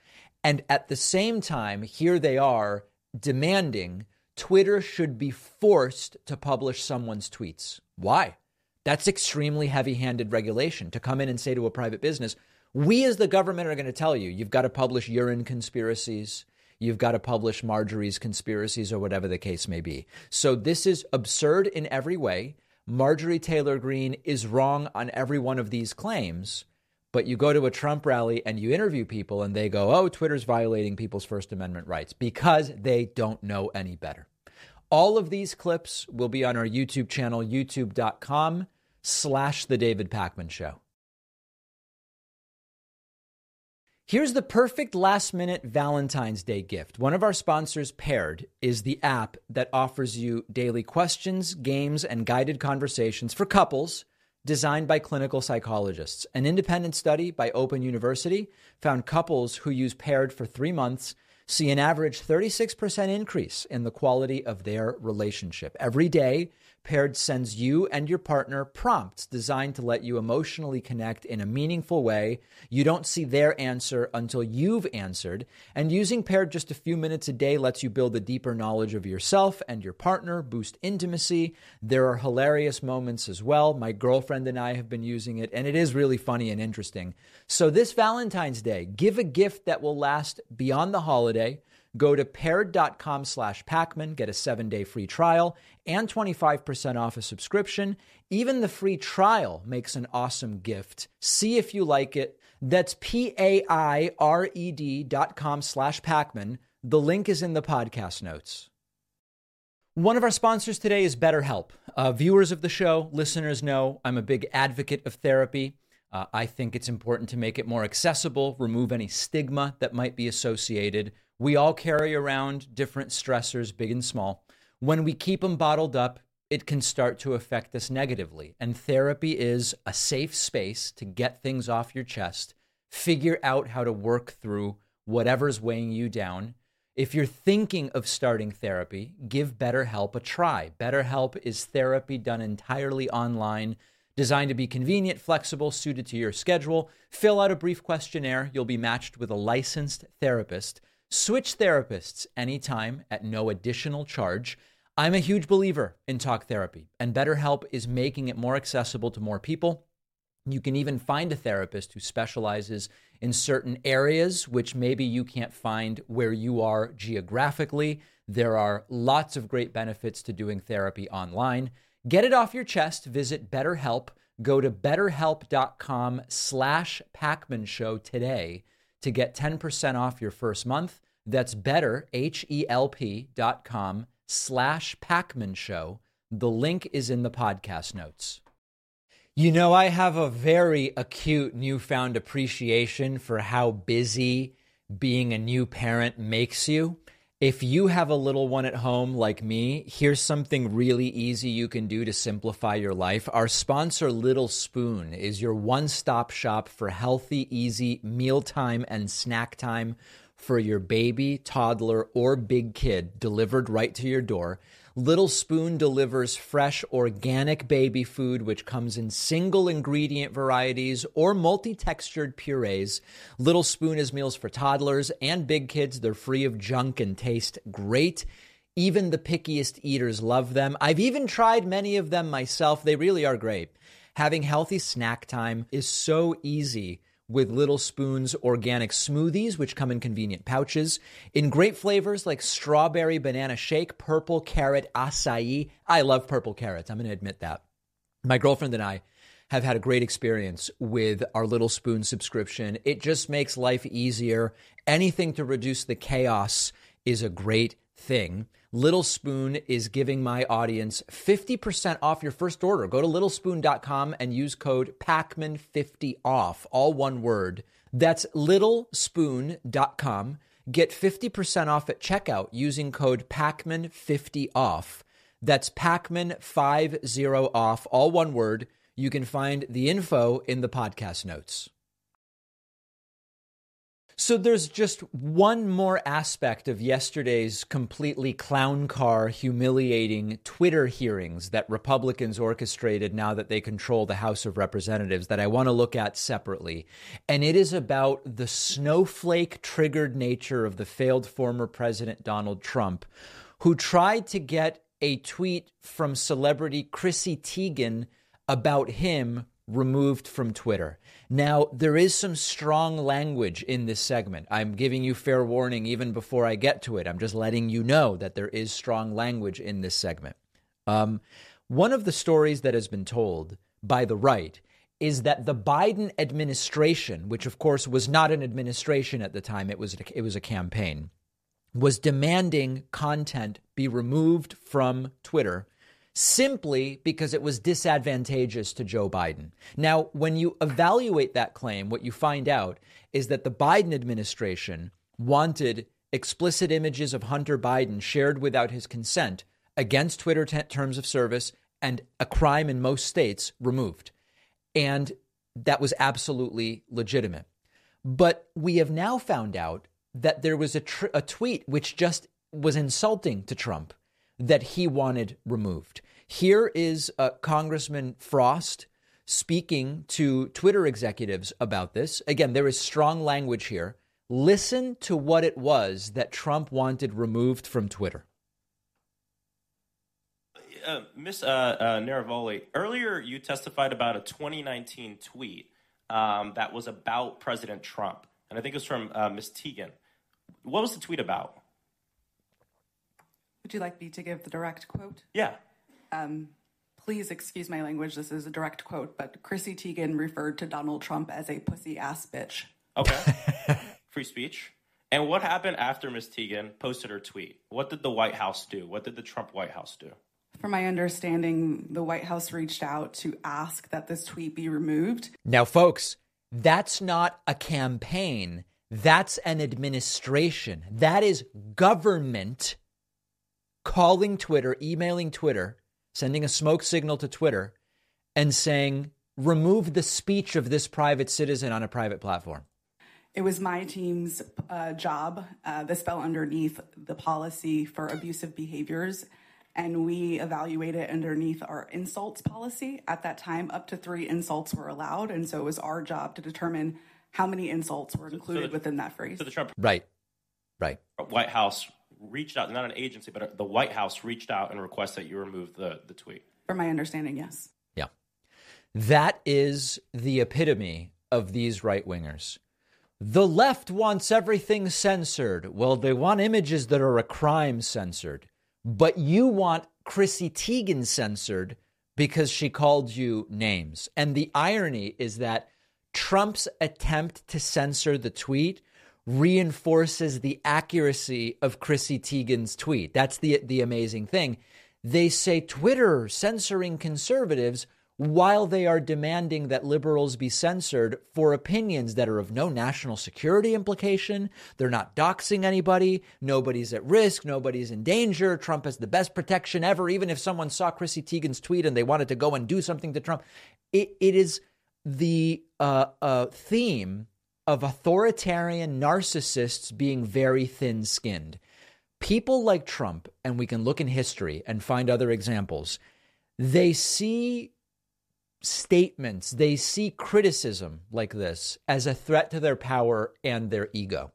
[0.42, 2.84] And at the same time, here they are
[3.18, 7.80] demanding Twitter should be forced to publish someone's tweets.
[7.96, 8.36] Why?
[8.84, 12.36] That's extremely heavy handed regulation to come in and say to a private business,
[12.72, 16.46] we as the government are going to tell you, you've got to publish urine conspiracies.
[16.80, 20.06] You've got to publish Marjorie's conspiracies or whatever the case may be.
[20.30, 22.56] So this is absurd in every way.
[22.86, 26.64] Marjorie Taylor Greene is wrong on every one of these claims.
[27.12, 30.08] But you go to a Trump rally and you interview people and they go, oh,
[30.08, 34.28] Twitter's violating people's First Amendment rights because they don't know any better.
[34.90, 38.66] All of these clips will be on our YouTube channel, youtube.com
[39.02, 40.80] slash The David Pakman Show.
[44.10, 46.98] Here's the perfect last minute Valentine's Day gift.
[46.98, 52.24] One of our sponsors, Paired, is the app that offers you daily questions, games, and
[52.24, 54.06] guided conversations for couples
[54.46, 56.26] designed by clinical psychologists.
[56.34, 58.48] An independent study by Open University
[58.80, 61.14] found couples who use Paired for three months
[61.46, 65.76] see an average 36% increase in the quality of their relationship.
[65.78, 66.50] Every day,
[66.84, 71.46] Paired sends you and your partner prompts designed to let you emotionally connect in a
[71.46, 72.40] meaningful way.
[72.70, 75.44] You don't see their answer until you've answered.
[75.74, 78.94] And using Paired just a few minutes a day lets you build a deeper knowledge
[78.94, 81.54] of yourself and your partner, boost intimacy.
[81.82, 83.74] There are hilarious moments as well.
[83.74, 87.14] My girlfriend and I have been using it, and it is really funny and interesting.
[87.46, 91.60] So, this Valentine's Day, give a gift that will last beyond the holiday.
[91.96, 97.22] Go to paired.com slash Pakman, get a seven day free trial and 25% off a
[97.22, 97.96] subscription.
[98.30, 101.08] Even the free trial makes an awesome gift.
[101.20, 102.38] See if you like it.
[102.60, 106.58] That's P A I R E D dot com slash Pakman.
[106.82, 108.68] The link is in the podcast notes.
[109.94, 111.70] One of our sponsors today is BetterHelp.
[111.96, 115.76] Uh, viewers of the show, listeners know I'm a big advocate of therapy.
[116.12, 120.14] Uh, I think it's important to make it more accessible, remove any stigma that might
[120.14, 124.44] be associated we all carry around different stressors, big and small.
[124.80, 126.20] When we keep them bottled up,
[126.50, 128.54] it can start to affect us negatively.
[128.58, 132.54] And therapy is a safe space to get things off your chest,
[132.90, 136.54] figure out how to work through whatever's weighing you down.
[136.96, 140.72] If you're thinking of starting therapy, give BetterHelp a try.
[140.80, 143.76] BetterHelp is therapy done entirely online,
[144.16, 146.90] designed to be convenient, flexible, suited to your schedule.
[147.10, 148.50] Fill out a brief questionnaire.
[148.52, 154.58] You'll be matched with a licensed therapist Switch therapists anytime at no additional charge.
[154.94, 159.20] I'm a huge believer in talk therapy, and BetterHelp is making it more accessible to
[159.20, 159.86] more people.
[160.44, 162.90] You can even find a therapist who specializes
[163.22, 168.02] in certain areas, which maybe you can't find where you are geographically.
[168.26, 171.70] There are lots of great benefits to doing therapy online.
[172.06, 173.06] Get it off your chest.
[173.06, 174.08] Visit BetterHelp.
[174.42, 178.64] Go to betterhelp.com slash Pakman Show today
[179.02, 181.00] to get 10% off your first month.
[181.26, 183.68] That's better, H-E-L-P dot
[184.26, 186.00] slash Pakman Show.
[186.30, 188.40] The link is in the podcast notes.
[189.34, 194.56] You know, I have a very acute newfound appreciation for how busy
[194.98, 196.96] being a new parent makes you.
[197.40, 201.68] If you have a little one at home like me, here's something really easy you
[201.68, 203.28] can do to simplify your life.
[203.32, 209.54] Our sponsor, Little Spoon, is your one stop shop for healthy, easy mealtime and snack
[209.54, 209.94] time
[210.34, 214.58] for your baby, toddler, or big kid delivered right to your door.
[214.98, 221.76] Little Spoon delivers fresh, organic baby food, which comes in single ingredient varieties or multi
[221.76, 223.00] textured purees.
[223.38, 226.00] Little Spoon is meals for toddlers and big kids.
[226.00, 228.26] They're free of junk and taste great.
[228.74, 230.76] Even the pickiest eaters love them.
[230.80, 232.82] I've even tried many of them myself.
[232.82, 233.70] They really are great.
[234.16, 240.00] Having healthy snack time is so easy with Little Spoon's organic smoothies, which come in
[240.00, 240.98] convenient pouches,
[241.34, 245.70] in great flavors like strawberry banana shake, purple carrot acai.
[245.86, 246.90] I love purple carrots.
[246.90, 247.62] I'm going to admit that.
[248.24, 249.02] My girlfriend and I
[249.50, 252.78] have had a great experience with our Little Spoon subscription.
[252.84, 254.54] It just makes life easier.
[254.86, 256.72] Anything to reduce the chaos
[257.04, 258.46] is a great thing.
[258.72, 262.86] Little Spoon is giving my audience 50% off your first order.
[262.86, 267.64] Go to littlespoon.com and use code PAKMAN50 off, all one word.
[267.92, 270.38] That's littlespoon.com.
[270.70, 275.02] Get 50% off at checkout using code PAKMAN50 off.
[275.40, 278.66] That's PAKMAN50 off, all one word.
[278.96, 281.70] You can find the info in the podcast notes.
[284.20, 291.70] So there's just one more aspect of yesterday's completely clown car, humiliating Twitter hearings that
[291.70, 295.94] Republicans orchestrated now that they control the House of Representatives that I want to look
[295.94, 296.88] at separately.
[297.28, 303.04] And it is about the snowflake triggered nature of the failed former President Donald Trump,
[303.60, 308.08] who tried to get a tweet from celebrity Chrissy Teigen
[308.48, 310.98] about him removed from Twitter.
[311.30, 314.48] Now, there is some strong language in this segment.
[314.50, 317.06] I'm giving you fair warning even before I get to it.
[317.06, 320.36] I'm just letting you know that there is strong language in this segment.
[320.86, 321.20] Um,
[321.68, 324.58] one of the stories that has been told by the right
[325.00, 329.70] is that the Biden administration, which of course was not an administration at the time,
[329.70, 331.10] it was it was a campaign,
[331.74, 335.66] was demanding content be removed from Twitter
[336.18, 339.52] simply because it was disadvantageous to Joe Biden.
[339.76, 342.80] Now, when you evaluate that claim, what you find out
[343.12, 349.44] is that the Biden administration wanted explicit images of Hunter Biden shared without his consent
[349.76, 354.10] against Twitter t- terms of service and a crime in most states removed.
[354.74, 355.12] And
[355.54, 357.46] that was absolutely legitimate.
[358.04, 362.26] But we have now found out that there was a, tr- a tweet which just
[362.50, 363.94] was insulting to Trump
[364.40, 366.00] that he wanted removed.
[366.28, 368.86] Here is uh, Congressman Frost
[369.24, 372.22] speaking to Twitter executives about this.
[372.26, 373.96] Again, there is strong language here.
[374.28, 378.26] Listen to what it was that Trump wanted removed from Twitter.
[380.86, 385.70] Uh, Miss uh, uh, Navaroli, earlier you testified about a 2019 tweet
[386.10, 389.90] um, that was about President Trump, and I think it was from uh, Miss Teigen.
[390.62, 391.58] What was the tweet about?
[393.62, 395.24] Would you like me to give the direct quote?
[395.34, 395.56] Yeah.
[396.12, 396.48] Um,
[397.04, 398.14] please excuse my language.
[398.14, 401.98] This is a direct quote, but Chrissy Teigen referred to Donald Trump as a pussy
[401.98, 402.64] ass bitch.
[402.96, 403.78] Okay.
[404.10, 404.72] Free speech.
[405.10, 407.60] And what happened after Miss Teigen posted her tweet?
[407.70, 408.86] What did the White House do?
[408.86, 410.10] What did the Trump White House do?
[410.60, 415.30] From my understanding, the White House reached out to ask that this tweet be removed.
[415.44, 416.16] Now, folks,
[416.52, 418.64] that's not a campaign.
[418.90, 420.84] That's an administration.
[420.90, 421.44] That is
[421.74, 422.76] government
[423.84, 425.77] calling Twitter, emailing Twitter,
[426.18, 427.72] sending a smoke signal to Twitter,
[428.34, 432.64] and saying, remove the speech of this private citizen on a private platform.
[433.34, 435.44] It was my team's uh, job.
[435.64, 439.24] Uh, this fell underneath the policy for abusive behaviors
[439.76, 443.00] and we evaluate it underneath our insults policy.
[443.06, 446.34] At that time, up to three insults were allowed, and so it was our job
[446.34, 446.98] to determine
[447.30, 449.38] how many insults were included so the, within that phrase.
[449.38, 450.04] So the Trump right,
[450.80, 451.86] right, White House
[452.20, 455.38] reached out, not an agency, but the White House reached out and requested that you
[455.38, 456.44] remove the the tweet.
[456.66, 457.70] From my understanding, yes.
[457.96, 458.06] Yeah,
[458.94, 462.58] that is the epitome of these right wingers.
[463.20, 465.74] The left wants everything censored.
[465.74, 468.46] Well, they want images that are a crime censored
[468.88, 471.76] but you want Chrissy Teigen censored
[472.16, 474.08] because she called you names.
[474.16, 475.68] And the irony is that
[476.14, 478.80] Trump's attempt to censor the tweet
[479.28, 483.12] reinforces the accuracy of Chrissy Teigen's tweet.
[483.12, 484.56] That's the the amazing thing.
[485.04, 487.86] They say Twitter censoring conservatives
[488.16, 493.16] while they are demanding that liberals be censored for opinions that are of no national
[493.18, 494.48] security implication.
[494.78, 496.22] They're not doxing anybody.
[496.40, 497.44] Nobody's at risk.
[497.44, 498.56] Nobody's in danger.
[498.56, 500.08] Trump has the best protection ever.
[500.08, 503.12] Even if someone saw Chrissy Teigen's tweet and they wanted to go and do something
[503.12, 503.42] to Trump,
[503.92, 504.62] it, it is
[505.04, 507.26] the uh, uh, theme
[507.68, 511.58] of authoritarian narcissists being very thin skinned.
[512.18, 515.98] People like Trump, and we can look in history and find other examples,
[516.58, 517.72] they see
[518.62, 524.32] statements, they see criticism like this as a threat to their power and their ego.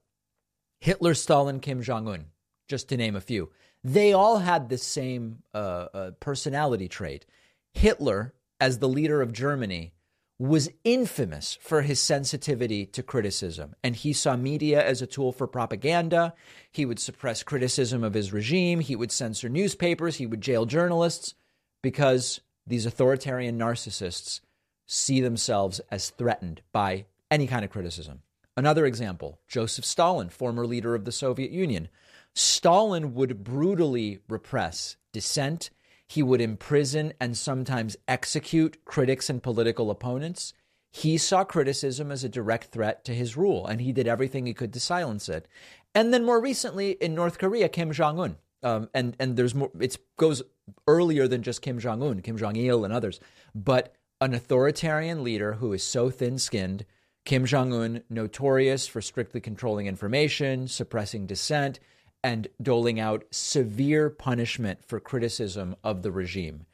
[0.79, 2.25] Hitler, Stalin, Kim Jong un,
[2.67, 3.49] just to name a few,
[3.83, 7.25] they all had the same uh, uh, personality trait.
[7.73, 9.91] Hitler, as the leader of Germany,
[10.39, 13.75] was infamous for his sensitivity to criticism.
[13.83, 16.33] And he saw media as a tool for propaganda.
[16.71, 18.79] He would suppress criticism of his regime.
[18.79, 20.15] He would censor newspapers.
[20.15, 21.35] He would jail journalists
[21.81, 24.41] because these authoritarian narcissists
[24.87, 28.21] see themselves as threatened by any kind of criticism.
[28.55, 31.89] Another example Joseph Stalin, former leader of the Soviet Union.
[32.35, 35.69] Stalin would brutally repress dissent.
[36.07, 40.53] He would imprison and sometimes execute critics and political opponents.
[40.91, 44.53] He saw criticism as a direct threat to his rule, and he did everything he
[44.53, 45.47] could to silence it.
[45.95, 48.37] And then more recently in North Korea, Kim Jong un.
[48.63, 49.71] Um, and and there's more.
[49.79, 50.41] It goes
[50.87, 53.19] earlier than just Kim Jong Un, Kim Jong Il, and others,
[53.53, 56.85] but an authoritarian leader who is so thin-skinned.
[57.25, 61.79] Kim Jong Un, notorious for strictly controlling information, suppressing dissent,
[62.23, 66.65] and doling out severe punishment for criticism of the regime.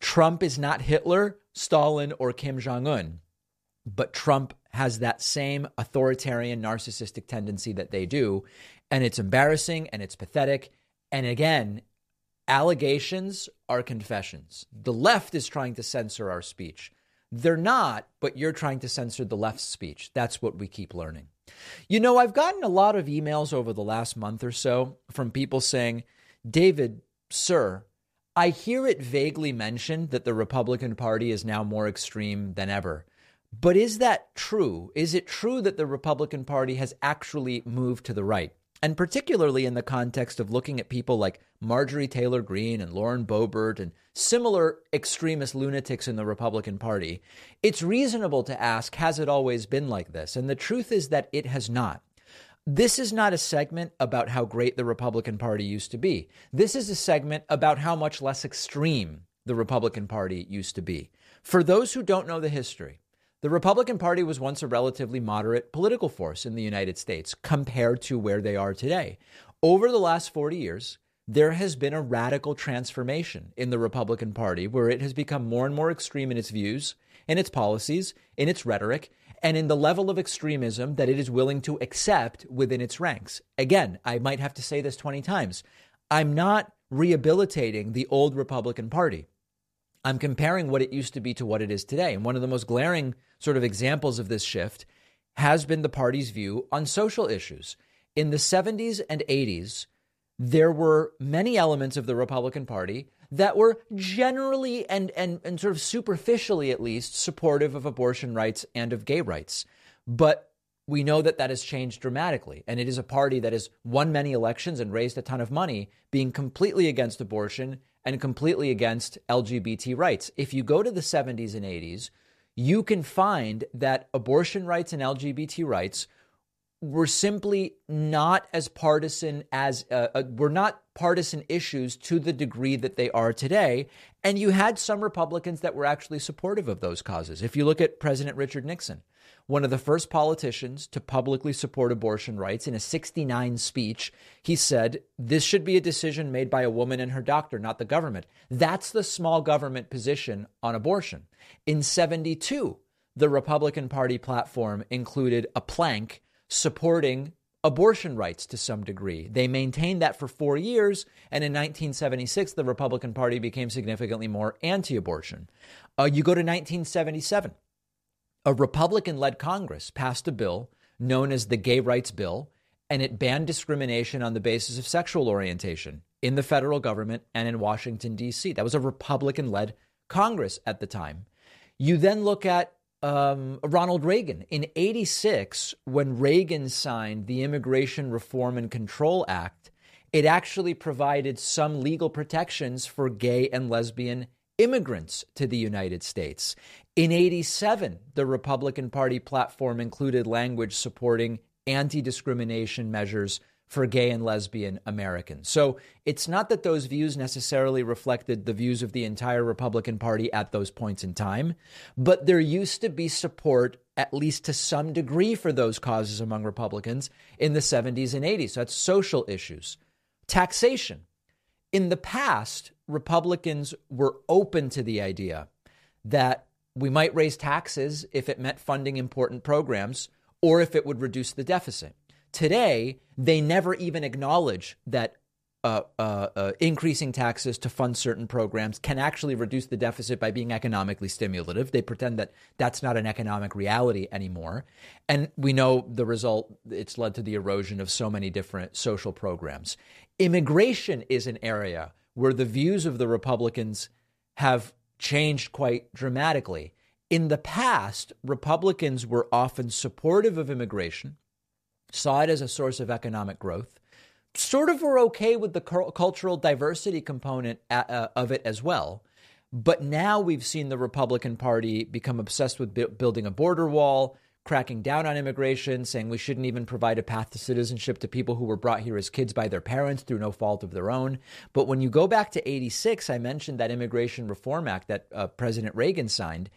[0.00, 3.20] Trump is not Hitler, Stalin, or Kim Jong Un,
[3.86, 8.44] but Trump has that same authoritarian, narcissistic tendency that they do.
[8.90, 10.70] And it's embarrassing and it's pathetic
[11.12, 11.82] and again,
[12.48, 14.66] allegations are confessions.
[14.72, 16.92] The left is trying to censor our speech.
[17.32, 20.10] They're not, but you're trying to censor the left's speech.
[20.14, 21.28] That's what we keep learning.
[21.88, 25.30] You know, I've gotten a lot of emails over the last month or so from
[25.30, 26.04] people saying,
[26.48, 27.84] David, sir,
[28.34, 33.06] I hear it vaguely mentioned that the Republican Party is now more extreme than ever.
[33.58, 34.92] But is that true?
[34.94, 38.52] Is it true that the Republican Party has actually moved to the right?
[38.82, 43.24] And particularly in the context of looking at people like Marjorie Taylor Greene and Lauren
[43.24, 47.22] Boebert and similar extremist lunatics in the Republican Party,
[47.62, 50.36] it's reasonable to ask Has it always been like this?
[50.36, 52.02] And the truth is that it has not.
[52.66, 56.28] This is not a segment about how great the Republican Party used to be.
[56.52, 61.10] This is a segment about how much less extreme the Republican Party used to be.
[61.44, 62.98] For those who don't know the history,
[63.42, 68.00] the Republican Party was once a relatively moderate political force in the United States compared
[68.02, 69.18] to where they are today.
[69.62, 74.66] Over the last 40 years, there has been a radical transformation in the Republican Party
[74.66, 76.94] where it has become more and more extreme in its views,
[77.28, 79.10] in its policies, in its rhetoric,
[79.42, 83.42] and in the level of extremism that it is willing to accept within its ranks.
[83.58, 85.62] Again, I might have to say this 20 times.
[86.10, 89.26] I'm not rehabilitating the old Republican Party.
[90.06, 92.14] I'm comparing what it used to be to what it is today.
[92.14, 94.86] And one of the most glaring sort of examples of this shift
[95.34, 97.76] has been the party's view on social issues.
[98.14, 99.86] In the 70s and 80s,
[100.38, 105.72] there were many elements of the Republican Party that were generally and, and, and sort
[105.72, 109.64] of superficially, at least, supportive of abortion rights and of gay rights.
[110.06, 110.52] But
[110.86, 112.62] we know that that has changed dramatically.
[112.68, 115.50] And it is a party that has won many elections and raised a ton of
[115.50, 120.30] money being completely against abortion and completely against LGBT rights.
[120.36, 122.10] If you go to the 70s and 80s,
[122.54, 126.06] you can find that abortion rights and LGBT rights
[126.80, 132.76] were simply not as partisan as uh, uh, were not partisan issues to the degree
[132.76, 133.88] that they are today
[134.22, 137.80] and you had some republicans that were actually supportive of those causes if you look
[137.80, 139.02] at president richard nixon
[139.46, 144.56] one of the first politicians to publicly support abortion rights in a 69 speech he
[144.56, 147.84] said this should be a decision made by a woman and her doctor not the
[147.84, 151.24] government that's the small government position on abortion
[151.66, 152.76] in 72
[153.14, 157.32] the republican party platform included a plank supporting
[157.66, 159.26] abortion rights to some degree.
[159.26, 164.54] They maintained that for four years, and in 1976, the Republican Party became significantly more
[164.62, 165.50] anti abortion.
[165.98, 167.50] Uh, you go to 1977,
[168.46, 172.48] a Republican led Congress passed a bill known as the Gay Rights Bill,
[172.88, 177.48] and it banned discrimination on the basis of sexual orientation in the federal government and
[177.48, 178.52] in Washington, D.C.
[178.52, 179.74] That was a Republican led
[180.08, 181.26] Congress at the time.
[181.76, 184.42] You then look at um, Ronald Reagan.
[184.48, 189.72] In 86, when Reagan signed the Immigration Reform and Control Act,
[190.12, 194.28] it actually provided some legal protections for gay and lesbian
[194.58, 196.56] immigrants to the United States.
[196.96, 204.24] In 87, the Republican Party platform included language supporting anti discrimination measures for gay and
[204.24, 205.48] lesbian Americans.
[205.48, 210.32] So it's not that those views necessarily reflected the views of the entire Republican Party
[210.32, 211.54] at those points in time,
[211.98, 216.44] but there used to be support, at least to some degree, for those causes among
[216.44, 218.50] Republicans in the 70s and 80s.
[218.50, 219.76] So that's social issues.
[220.28, 221.02] Taxation.
[221.72, 225.48] In the past, Republicans were open to the idea
[226.04, 226.45] that
[226.76, 230.08] we might raise taxes if it meant funding important programs
[230.42, 231.96] or if it would reduce the deficit.
[232.32, 235.16] Today, they never even acknowledge that
[235.64, 240.30] uh, uh, uh, increasing taxes to fund certain programs can actually reduce the deficit by
[240.30, 241.72] being economically stimulative.
[241.72, 244.64] They pretend that that's not an economic reality anymore.
[245.08, 249.12] And we know the result, it's led to the erosion of so many different social
[249.12, 249.76] programs.
[250.18, 253.88] Immigration is an area where the views of the Republicans
[254.36, 256.72] have changed quite dramatically.
[257.08, 261.16] In the past, Republicans were often supportive of immigration
[261.92, 263.78] saw it as a source of economic growth,
[264.34, 269.02] sort of were okay with the cultural diversity component uh, of it as well.
[269.52, 274.80] But now we've seen the Republican Party become obsessed with building a border wall, cracking
[274.80, 278.44] down on immigration, saying we shouldn't even provide a path to citizenship to people who
[278.44, 281.18] were brought here as kids by their parents through no fault of their own.
[281.52, 285.26] But when you go back to 86, I mentioned that Immigration Reform Act that uh,
[285.26, 286.48] President Reagan signed.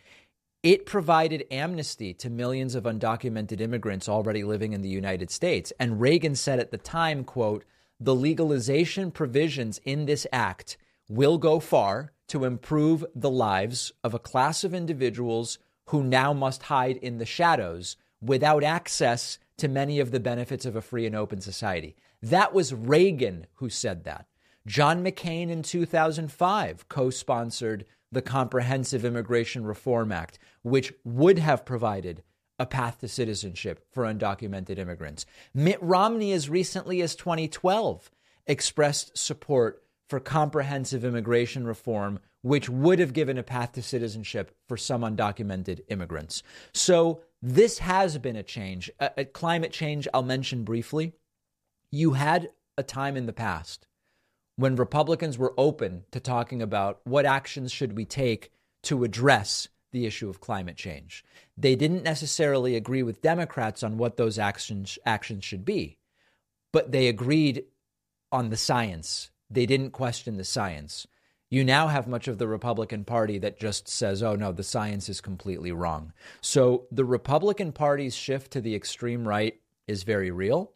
[0.62, 5.74] It provided amnesty to millions of undocumented immigrants already living in the United States.
[5.80, 7.66] And Reagan said at the time, quote,
[8.00, 10.78] the legalization provisions in this act
[11.10, 15.58] will go far to improve the lives of a class of individuals
[15.90, 20.76] who now must hide in the shadows without access to many of the benefits of
[20.76, 21.96] a free and open society.
[22.22, 24.28] That was Reagan who said that.
[24.68, 32.24] John McCain in 2005 co sponsored the Comprehensive Immigration Reform Act, which would have provided
[32.60, 35.26] a path to citizenship for undocumented immigrants.
[35.56, 38.12] Mitt Romney, as recently as 2012,
[38.46, 44.78] expressed support for comprehensive immigration reform, which would have given a path to citizenship for
[44.78, 46.44] some undocumented immigrants.
[46.74, 48.92] So, this has been a change.
[49.00, 51.14] Uh, climate change, I'll mention briefly.
[51.92, 53.88] You had a time in the past
[54.58, 58.52] when Republicans were open to talking about what actions should we take
[58.84, 61.24] to address the issue of climate change.
[61.58, 65.98] They didn't necessarily agree with Democrats on what those actions actions should be,
[66.74, 67.64] but they agreed
[68.32, 69.32] on the science.
[69.50, 71.08] They didn't question the science.
[71.52, 75.10] You now have much of the Republican Party that just says, oh, no, the science
[75.10, 76.14] is completely wrong.
[76.42, 80.74] So the Republican Party's shift to the extreme right is very real.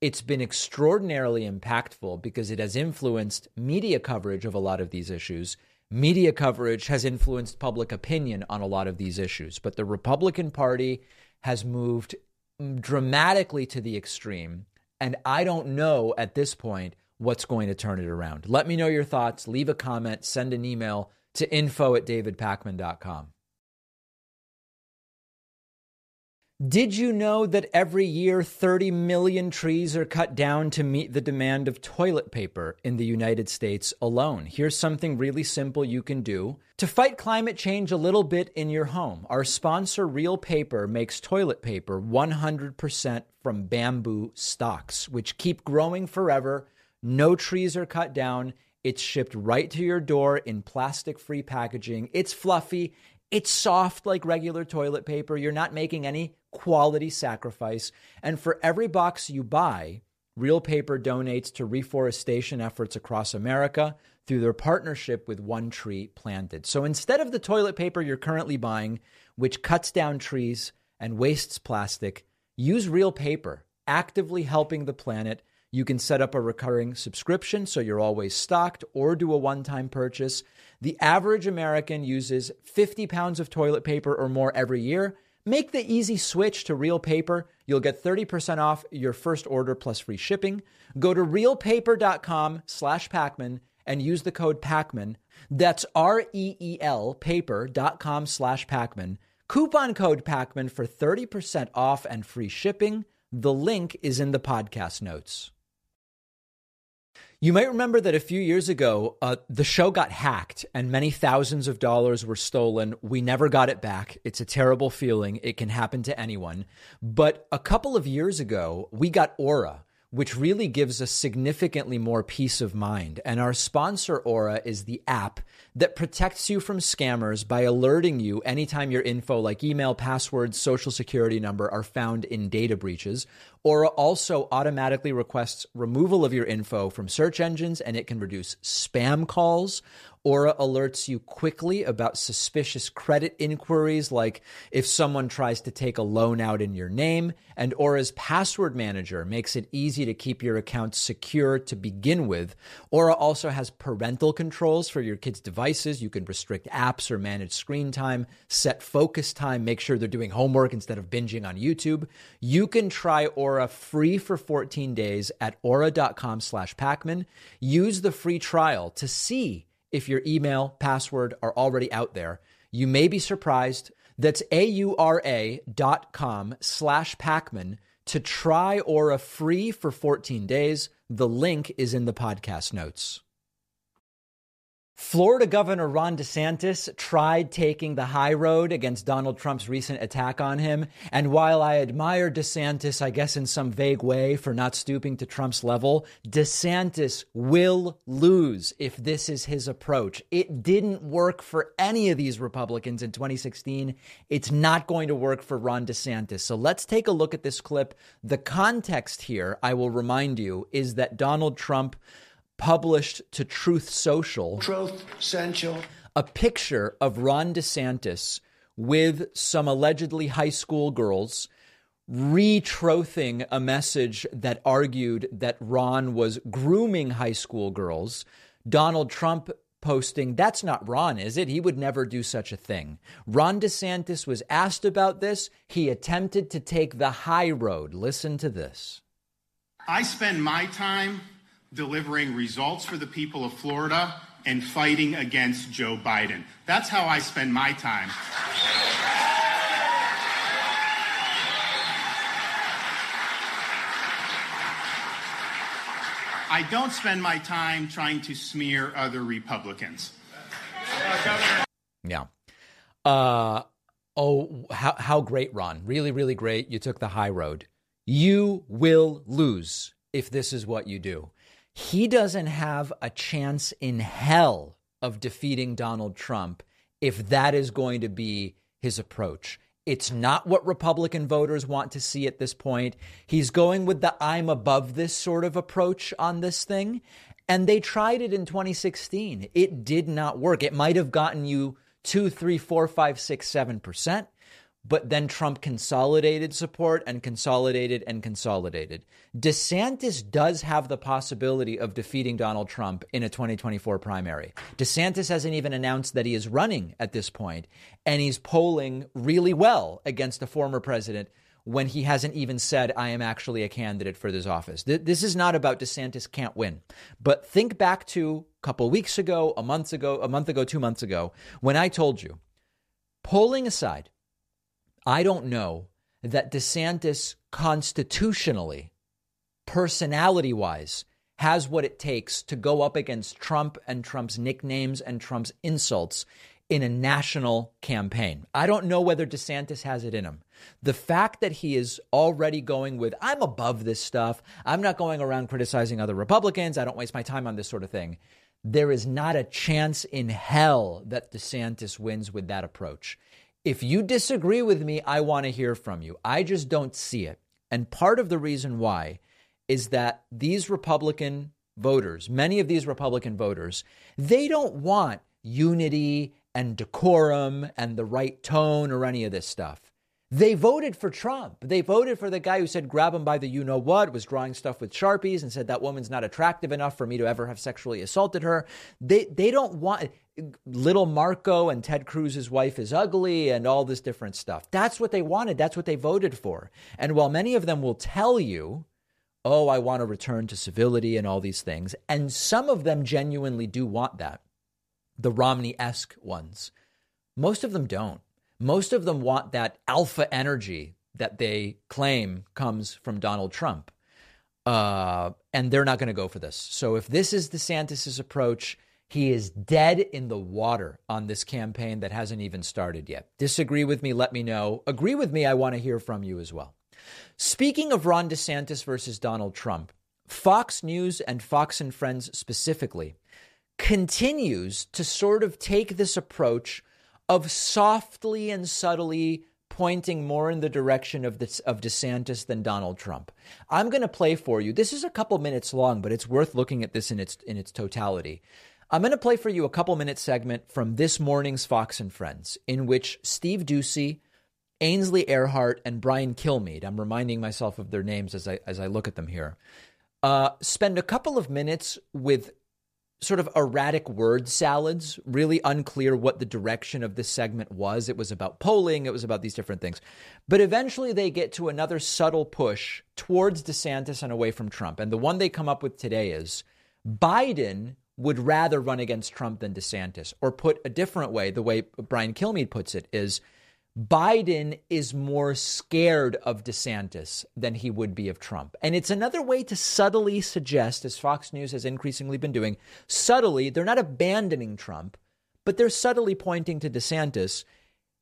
[0.00, 5.10] It's been extraordinarily impactful because it has influenced media coverage of a lot of these
[5.10, 5.56] issues.
[5.90, 9.60] Media coverage has influenced public opinion on a lot of these issues.
[9.60, 11.02] But the Republican Party
[11.42, 12.16] has moved
[12.80, 14.66] dramatically to the extreme.
[15.00, 18.48] And I don't know at this point what's going to turn it around.
[18.48, 19.46] Let me know your thoughts.
[19.46, 23.28] Leave a comment, send an email to info at davidpakman.com.
[26.66, 31.20] Did you know that every year 30 million trees are cut down to meet the
[31.20, 34.44] demand of toilet paper in the United States alone?
[34.44, 38.70] Here's something really simple you can do to fight climate change a little bit in
[38.70, 39.24] your home.
[39.30, 46.66] Our sponsor, Reel Paper, makes toilet paper 100% from bamboo stalks, which keep growing forever
[47.02, 48.54] no trees are cut down.
[48.84, 52.10] It's shipped right to your door in plastic free packaging.
[52.12, 52.94] It's fluffy.
[53.30, 55.36] It's soft like regular toilet paper.
[55.36, 57.92] You're not making any quality sacrifice.
[58.22, 60.02] And for every box you buy,
[60.36, 63.96] Reel Paper donates to reforestation efforts across America
[64.26, 66.64] through their partnership with One Tree Planted.
[66.64, 69.00] So instead of the toilet paper you're currently buying,
[69.36, 72.24] which cuts down trees and wastes plastic,
[72.56, 77.80] use Reel Paper, actively helping the planet you can set up a recurring subscription so
[77.80, 80.42] you're always stocked or do a one time purchase.
[80.80, 85.16] The average American uses 50 pounds of toilet paper or more every year.
[85.44, 87.48] Make the easy switch to Reel Paper.
[87.66, 90.62] You'll get 30% off your first order plus free shipping.
[90.98, 95.16] Go to reelpaper.com slash Pakman and use the code Pakman.
[95.50, 99.16] That's R-E-E-L paper.com slash Pakman.
[99.48, 103.06] Coupon code Pakman for 30% off and free shipping.
[103.32, 105.50] The link is in the podcast notes.
[107.40, 111.12] You might remember that a few years ago, uh, the show got hacked and many
[111.12, 112.96] thousands of dollars were stolen.
[113.00, 114.18] We never got it back.
[114.24, 115.38] It's a terrible feeling.
[115.44, 116.64] It can happen to anyone.
[117.00, 122.22] But a couple of years ago, we got Aura, which really gives us significantly more
[122.22, 123.20] peace of mind.
[123.26, 125.40] And our sponsor, Aura, is the app
[125.76, 130.90] that protects you from scammers by alerting you anytime your info like email, passwords, social
[130.90, 133.26] security number are found in data breaches.
[133.64, 138.54] Aura also automatically requests removal of your info from search engines and it can reduce
[138.62, 139.82] spam calls.
[140.24, 146.02] Aura alerts you quickly about suspicious credit inquiries, like if someone tries to take a
[146.02, 147.32] loan out in your name.
[147.56, 152.54] And Aura's password manager makes it easy to keep your account secure to begin with.
[152.90, 156.02] Aura also has parental controls for your kids' devices.
[156.02, 160.30] You can restrict apps or manage screen time, set focus time, make sure they're doing
[160.30, 162.06] homework instead of binging on YouTube.
[162.40, 167.26] You can try Aura free for 14 days at aura.com slash Pakman.
[167.60, 172.40] Use the free trial to see if your email, password are already out there.
[172.70, 173.90] You may be surprised.
[174.18, 180.88] That's A-U-R-A dot com slash Pakman to try Aura free for 14 days.
[181.08, 183.20] The link is in the podcast notes.
[184.98, 190.58] Florida Governor Ron DeSantis tried taking the high road against Donald Trump's recent attack on
[190.58, 190.86] him.
[191.12, 195.24] And while I admire DeSantis, I guess in some vague way, for not stooping to
[195.24, 200.20] Trump's level, DeSantis will lose if this is his approach.
[200.32, 203.94] It didn't work for any of these Republicans in 2016.
[204.28, 206.40] It's not going to work for Ron DeSantis.
[206.40, 207.94] So let's take a look at this clip.
[208.24, 211.94] The context here, I will remind you, is that Donald Trump
[212.58, 214.58] published to Truth Social.
[214.58, 215.78] Truth Central.
[216.14, 218.40] A picture of Ron DeSantis
[218.76, 221.48] with some allegedly high school girls
[222.10, 228.24] retrothing a message that argued that Ron was grooming high school girls.
[228.68, 229.50] Donald Trump
[229.80, 231.48] posting, That's not Ron, is it?
[231.48, 232.98] He would never do such a thing.
[233.26, 235.50] Ron DeSantis was asked about this.
[235.68, 237.94] He attempted to take the high road.
[237.94, 239.02] Listen to this.
[239.86, 241.20] I spend my time
[241.72, 244.14] delivering results for the people of Florida
[244.46, 246.44] and fighting against Joe Biden.
[246.66, 248.08] That's how I spend my time.
[256.50, 260.12] I don't spend my time trying to smear other Republicans.
[262.04, 262.24] Yeah.
[263.04, 263.62] Uh,
[264.16, 265.82] oh, how, how great, Ron.
[265.84, 266.70] Really, really great.
[266.70, 267.66] You took the high road.
[268.06, 271.30] You will lose if this is what you do.
[271.78, 276.64] He doesn't have a chance in hell of defeating Donald Trump
[277.00, 279.60] if that is going to be his approach.
[279.86, 282.96] It's not what Republican voters want to see at this point.
[283.28, 287.00] He's going with the I'm above this sort of approach on this thing.
[287.48, 289.48] And they tried it in 2016.
[289.54, 290.64] It did not work.
[290.64, 294.26] It might have gotten you two, three, four, five, six, seven percent.
[294.88, 299.04] But then Trump consolidated support and consolidated and consolidated.
[299.36, 304.54] DeSantis does have the possibility of defeating Donald Trump in a 2024 primary.
[304.78, 307.66] DeSantis hasn't even announced that he is running at this point,
[308.06, 311.28] and he's polling really well against the former president
[311.64, 314.84] when he hasn't even said, I am actually a candidate for this office.
[314.84, 316.80] This is not about DeSantis can't win.
[317.20, 320.80] But think back to a couple weeks ago, a month ago, a month ago, two
[320.80, 322.38] months ago, when I told you,
[323.22, 324.08] polling aside,
[325.08, 325.86] I don't know
[326.22, 328.92] that DeSantis constitutionally,
[329.64, 331.06] personality wise,
[331.38, 336.26] has what it takes to go up against Trump and Trump's nicknames and Trump's insults
[336.68, 338.44] in a national campaign.
[338.52, 340.42] I don't know whether DeSantis has it in him.
[340.82, 345.22] The fact that he is already going with, I'm above this stuff, I'm not going
[345.22, 348.18] around criticizing other Republicans, I don't waste my time on this sort of thing.
[348.62, 353.18] There is not a chance in hell that DeSantis wins with that approach.
[353.64, 356.16] If you disagree with me, I want to hear from you.
[356.24, 357.38] I just don't see it.
[357.70, 359.20] And part of the reason why
[359.66, 363.84] is that these Republican voters, many of these Republican voters,
[364.16, 369.80] they don't want unity and decorum and the right tone or any of this stuff.
[370.30, 371.56] They voted for Trump.
[371.62, 374.26] They voted for the guy who said, grab him by the you know what, was
[374.26, 377.46] drawing stuff with Sharpies and said that woman's not attractive enough for me to ever
[377.46, 378.66] have sexually assaulted her.
[379.00, 380.10] They, they don't want
[380.66, 384.70] little Marco and Ted Cruz's wife is ugly and all this different stuff.
[384.70, 385.56] That's what they wanted.
[385.56, 386.70] That's what they voted for.
[386.98, 388.84] And while many of them will tell you,
[389.46, 393.02] oh, I want to return to civility and all these things, and some of them
[393.02, 394.42] genuinely do want that,
[395.16, 396.70] the Romney esque ones,
[397.34, 398.20] most of them don't
[398.60, 403.90] most of them want that alpha energy that they claim comes from Donald Trump.
[404.66, 406.56] Uh, and they're not going to go for this.
[406.56, 408.78] So if this is DeSantis's approach,
[409.08, 413.30] he is dead in the water on this campaign that hasn't even started yet.
[413.38, 414.12] Disagree with me?
[414.12, 414.82] Let me know.
[414.86, 415.46] Agree with me?
[415.46, 416.74] I want to hear from you as well.
[417.38, 419.92] Speaking of Ron DeSantis versus Donald Trump,
[420.26, 423.16] Fox News and Fox and Friends specifically
[423.78, 426.82] continues to sort of take this approach
[427.28, 432.98] of softly and subtly pointing more in the direction of this, of DeSantis than Donald
[432.98, 433.30] Trump.
[433.70, 434.72] I'm going to play for you.
[434.72, 437.56] This is a couple minutes long, but it's worth looking at this in its in
[437.56, 438.42] its totality.
[438.90, 442.12] I'm going to play for you a couple minute segment from this morning's Fox and
[442.12, 444.20] Friends, in which Steve Doocy,
[444.80, 448.86] Ainsley Earhardt, and Brian Kilmeade, I'm reminding myself of their names as I as I
[448.86, 449.56] look at them here,
[450.22, 452.52] uh, spend a couple of minutes with
[453.20, 458.08] sort of erratic word salads, really unclear what the direction of this segment was.
[458.08, 460.00] It was about polling, it was about these different things.
[460.46, 465.00] But eventually they get to another subtle push towards DeSantis and away from Trump.
[465.00, 466.62] And the one they come up with today is
[467.06, 470.32] Biden would rather run against Trump than DeSantis.
[470.40, 473.40] Or put a different way, the way Brian Kilmeade puts it is
[473.98, 478.76] Biden is more scared of DeSantis than he would be of Trump.
[478.80, 482.76] And it's another way to subtly suggest, as Fox News has increasingly been doing,
[483.08, 485.16] subtly, they're not abandoning Trump,
[485.64, 487.64] but they're subtly pointing to DeSantis.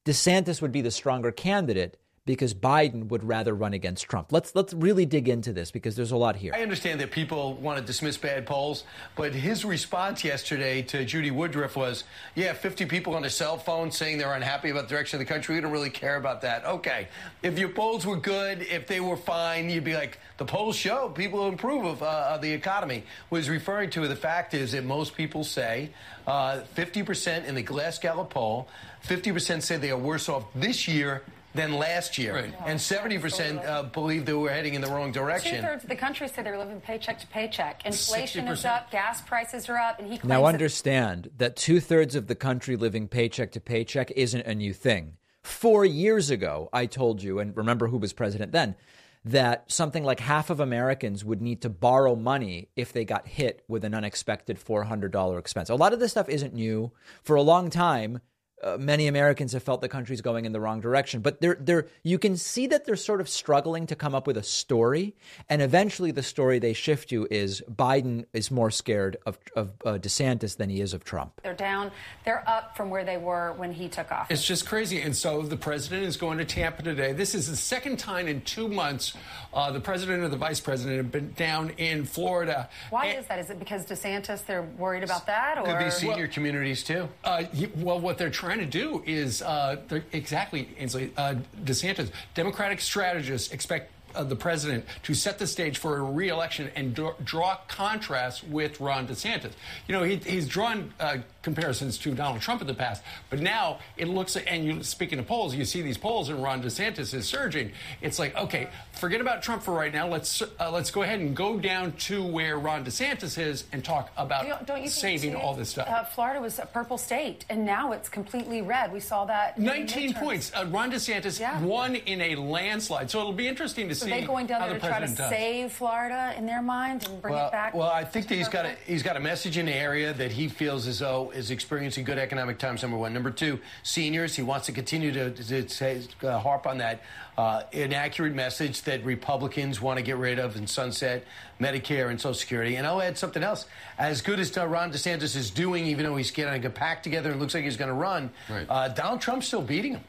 [0.07, 4.33] DeSantis would be the stronger candidate because Biden would rather run against Trump.
[4.33, 6.53] Let's let's really dig into this because there's a lot here.
[6.55, 11.31] I understand that people want to dismiss bad polls, but his response yesterday to Judy
[11.31, 12.05] Woodruff was,
[12.35, 15.33] "Yeah, 50 people on a cell phone saying they're unhappy about the direction of the
[15.33, 15.55] country.
[15.55, 17.09] We don't really care about that." Okay,
[17.43, 21.09] if your polls were good, if they were fine, you'd be like, "The polls show
[21.09, 25.17] people improve of, uh, of the economy." Was referring to the fact is that most
[25.17, 25.91] people say
[26.27, 28.69] uh, 50% in the Glass Gallup poll,
[29.07, 31.23] 50% say they are worse off this year
[31.57, 32.35] than last year.
[32.35, 32.55] Right.
[32.65, 35.57] And 70% uh, believe that we're heading in the wrong direction.
[35.57, 37.85] Two thirds of the country say they're living paycheck to paycheck.
[37.85, 38.53] Inflation 60%.
[38.53, 42.27] is up, gas prices are up, and he Now understand that, that two thirds of
[42.27, 45.17] the country living paycheck to paycheck isn't a new thing.
[45.43, 48.75] Four years ago, I told you, and remember who was president then,
[49.25, 53.65] that something like half of Americans would need to borrow money if they got hit
[53.67, 55.69] with an unexpected $400 expense.
[55.69, 56.93] A lot of this stuff isn't new.
[57.23, 58.21] For a long time,
[58.63, 61.21] uh, many Americans have felt the country's going in the wrong direction.
[61.21, 64.37] But they're, they're, you can see that they're sort of struggling to come up with
[64.39, 65.15] a story.
[65.49, 69.99] And eventually, the story they shift to is Biden is more scared of, of uh,
[69.99, 71.41] DeSantis than he is of Trump.
[71.43, 71.91] They're down.
[72.25, 74.39] They're up from where they were when he took office.
[74.39, 75.03] It's just crazy.
[75.03, 77.13] And so the president is going to Tampa today.
[77.13, 79.15] This is the second time in two months
[79.53, 82.69] uh, the president or the vice president have been down in Florida.
[82.91, 83.39] Why and, is that?
[83.39, 85.59] Is it because DeSantis, they're worried about that?
[85.59, 85.65] Or?
[85.65, 87.09] Could be senior well, communities, too.
[87.23, 87.45] Uh,
[87.77, 89.77] well, what they're trying to do is uh,
[90.13, 91.35] exactly, Ainsley, uh,
[91.65, 96.99] DeSantis, Democratic strategists expect uh, the president to set the stage for a reelection and
[97.25, 99.53] draw contrast with Ron DeSantis.
[99.87, 103.79] You know, he, he's drawn uh, comparisons to Donald Trump in the past, but now
[103.97, 107.15] it looks like, and you speaking of polls, you see these polls and Ron DeSantis
[107.15, 107.71] is surging.
[108.03, 110.09] It's like, okay, forget about Trump for right now.
[110.09, 114.11] Let's uh, let's go ahead and go down to where Ron DeSantis is and talk
[114.17, 115.87] about don't, don't saving all this stuff.
[115.89, 118.93] Uh, Florida was a purple state, and now it's completely red.
[118.93, 119.57] We saw that.
[119.57, 120.51] 19 points.
[120.53, 121.63] Uh, Ron DeSantis yeah.
[121.63, 124.13] won in a landslide, so it'll be interesting to so see.
[124.13, 125.31] Are they going down there to try to does.
[125.31, 127.73] save Florida in their mind and bring well, it back?
[127.73, 130.33] Well, I think that he's got a he's got a message in the area that
[130.33, 132.83] he feels as though is experiencing good economic times.
[132.83, 134.35] Number one, number two, seniors.
[134.35, 137.03] He wants to continue to, to, to uh, harp on that
[137.39, 141.25] uh, inaccurate message that Republicans want to get rid of and sunset
[141.61, 142.77] Medicare and Social Security.
[142.77, 143.67] And I'll add something else.
[143.99, 147.41] As good as Ron DeSantis is doing, even though he's getting a pack together and
[147.41, 148.67] looks like he's going to run, right.
[148.69, 150.05] uh, Donald Trump's still beating him.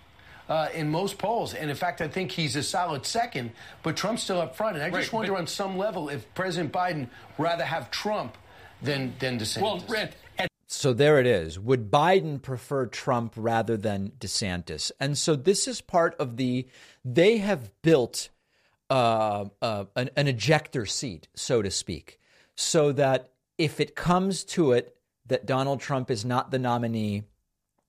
[0.49, 1.53] Uh, in most polls.
[1.53, 3.51] And in fact, I think he's a solid second,
[3.83, 4.77] but Trump's still up front.
[4.77, 8.37] And I just right, wonder on some level if President Biden rather have Trump
[8.81, 9.61] than, than DeSantis.
[9.61, 10.15] Well, Red,
[10.67, 11.57] so there it is.
[11.57, 14.91] Would Biden prefer Trump rather than DeSantis?
[14.99, 16.67] And so this is part of the,
[17.05, 18.29] they have built
[18.89, 22.19] uh, uh, an, an ejector seat, so to speak,
[22.55, 24.95] so that if it comes to it
[25.25, 27.23] that Donald Trump is not the nominee,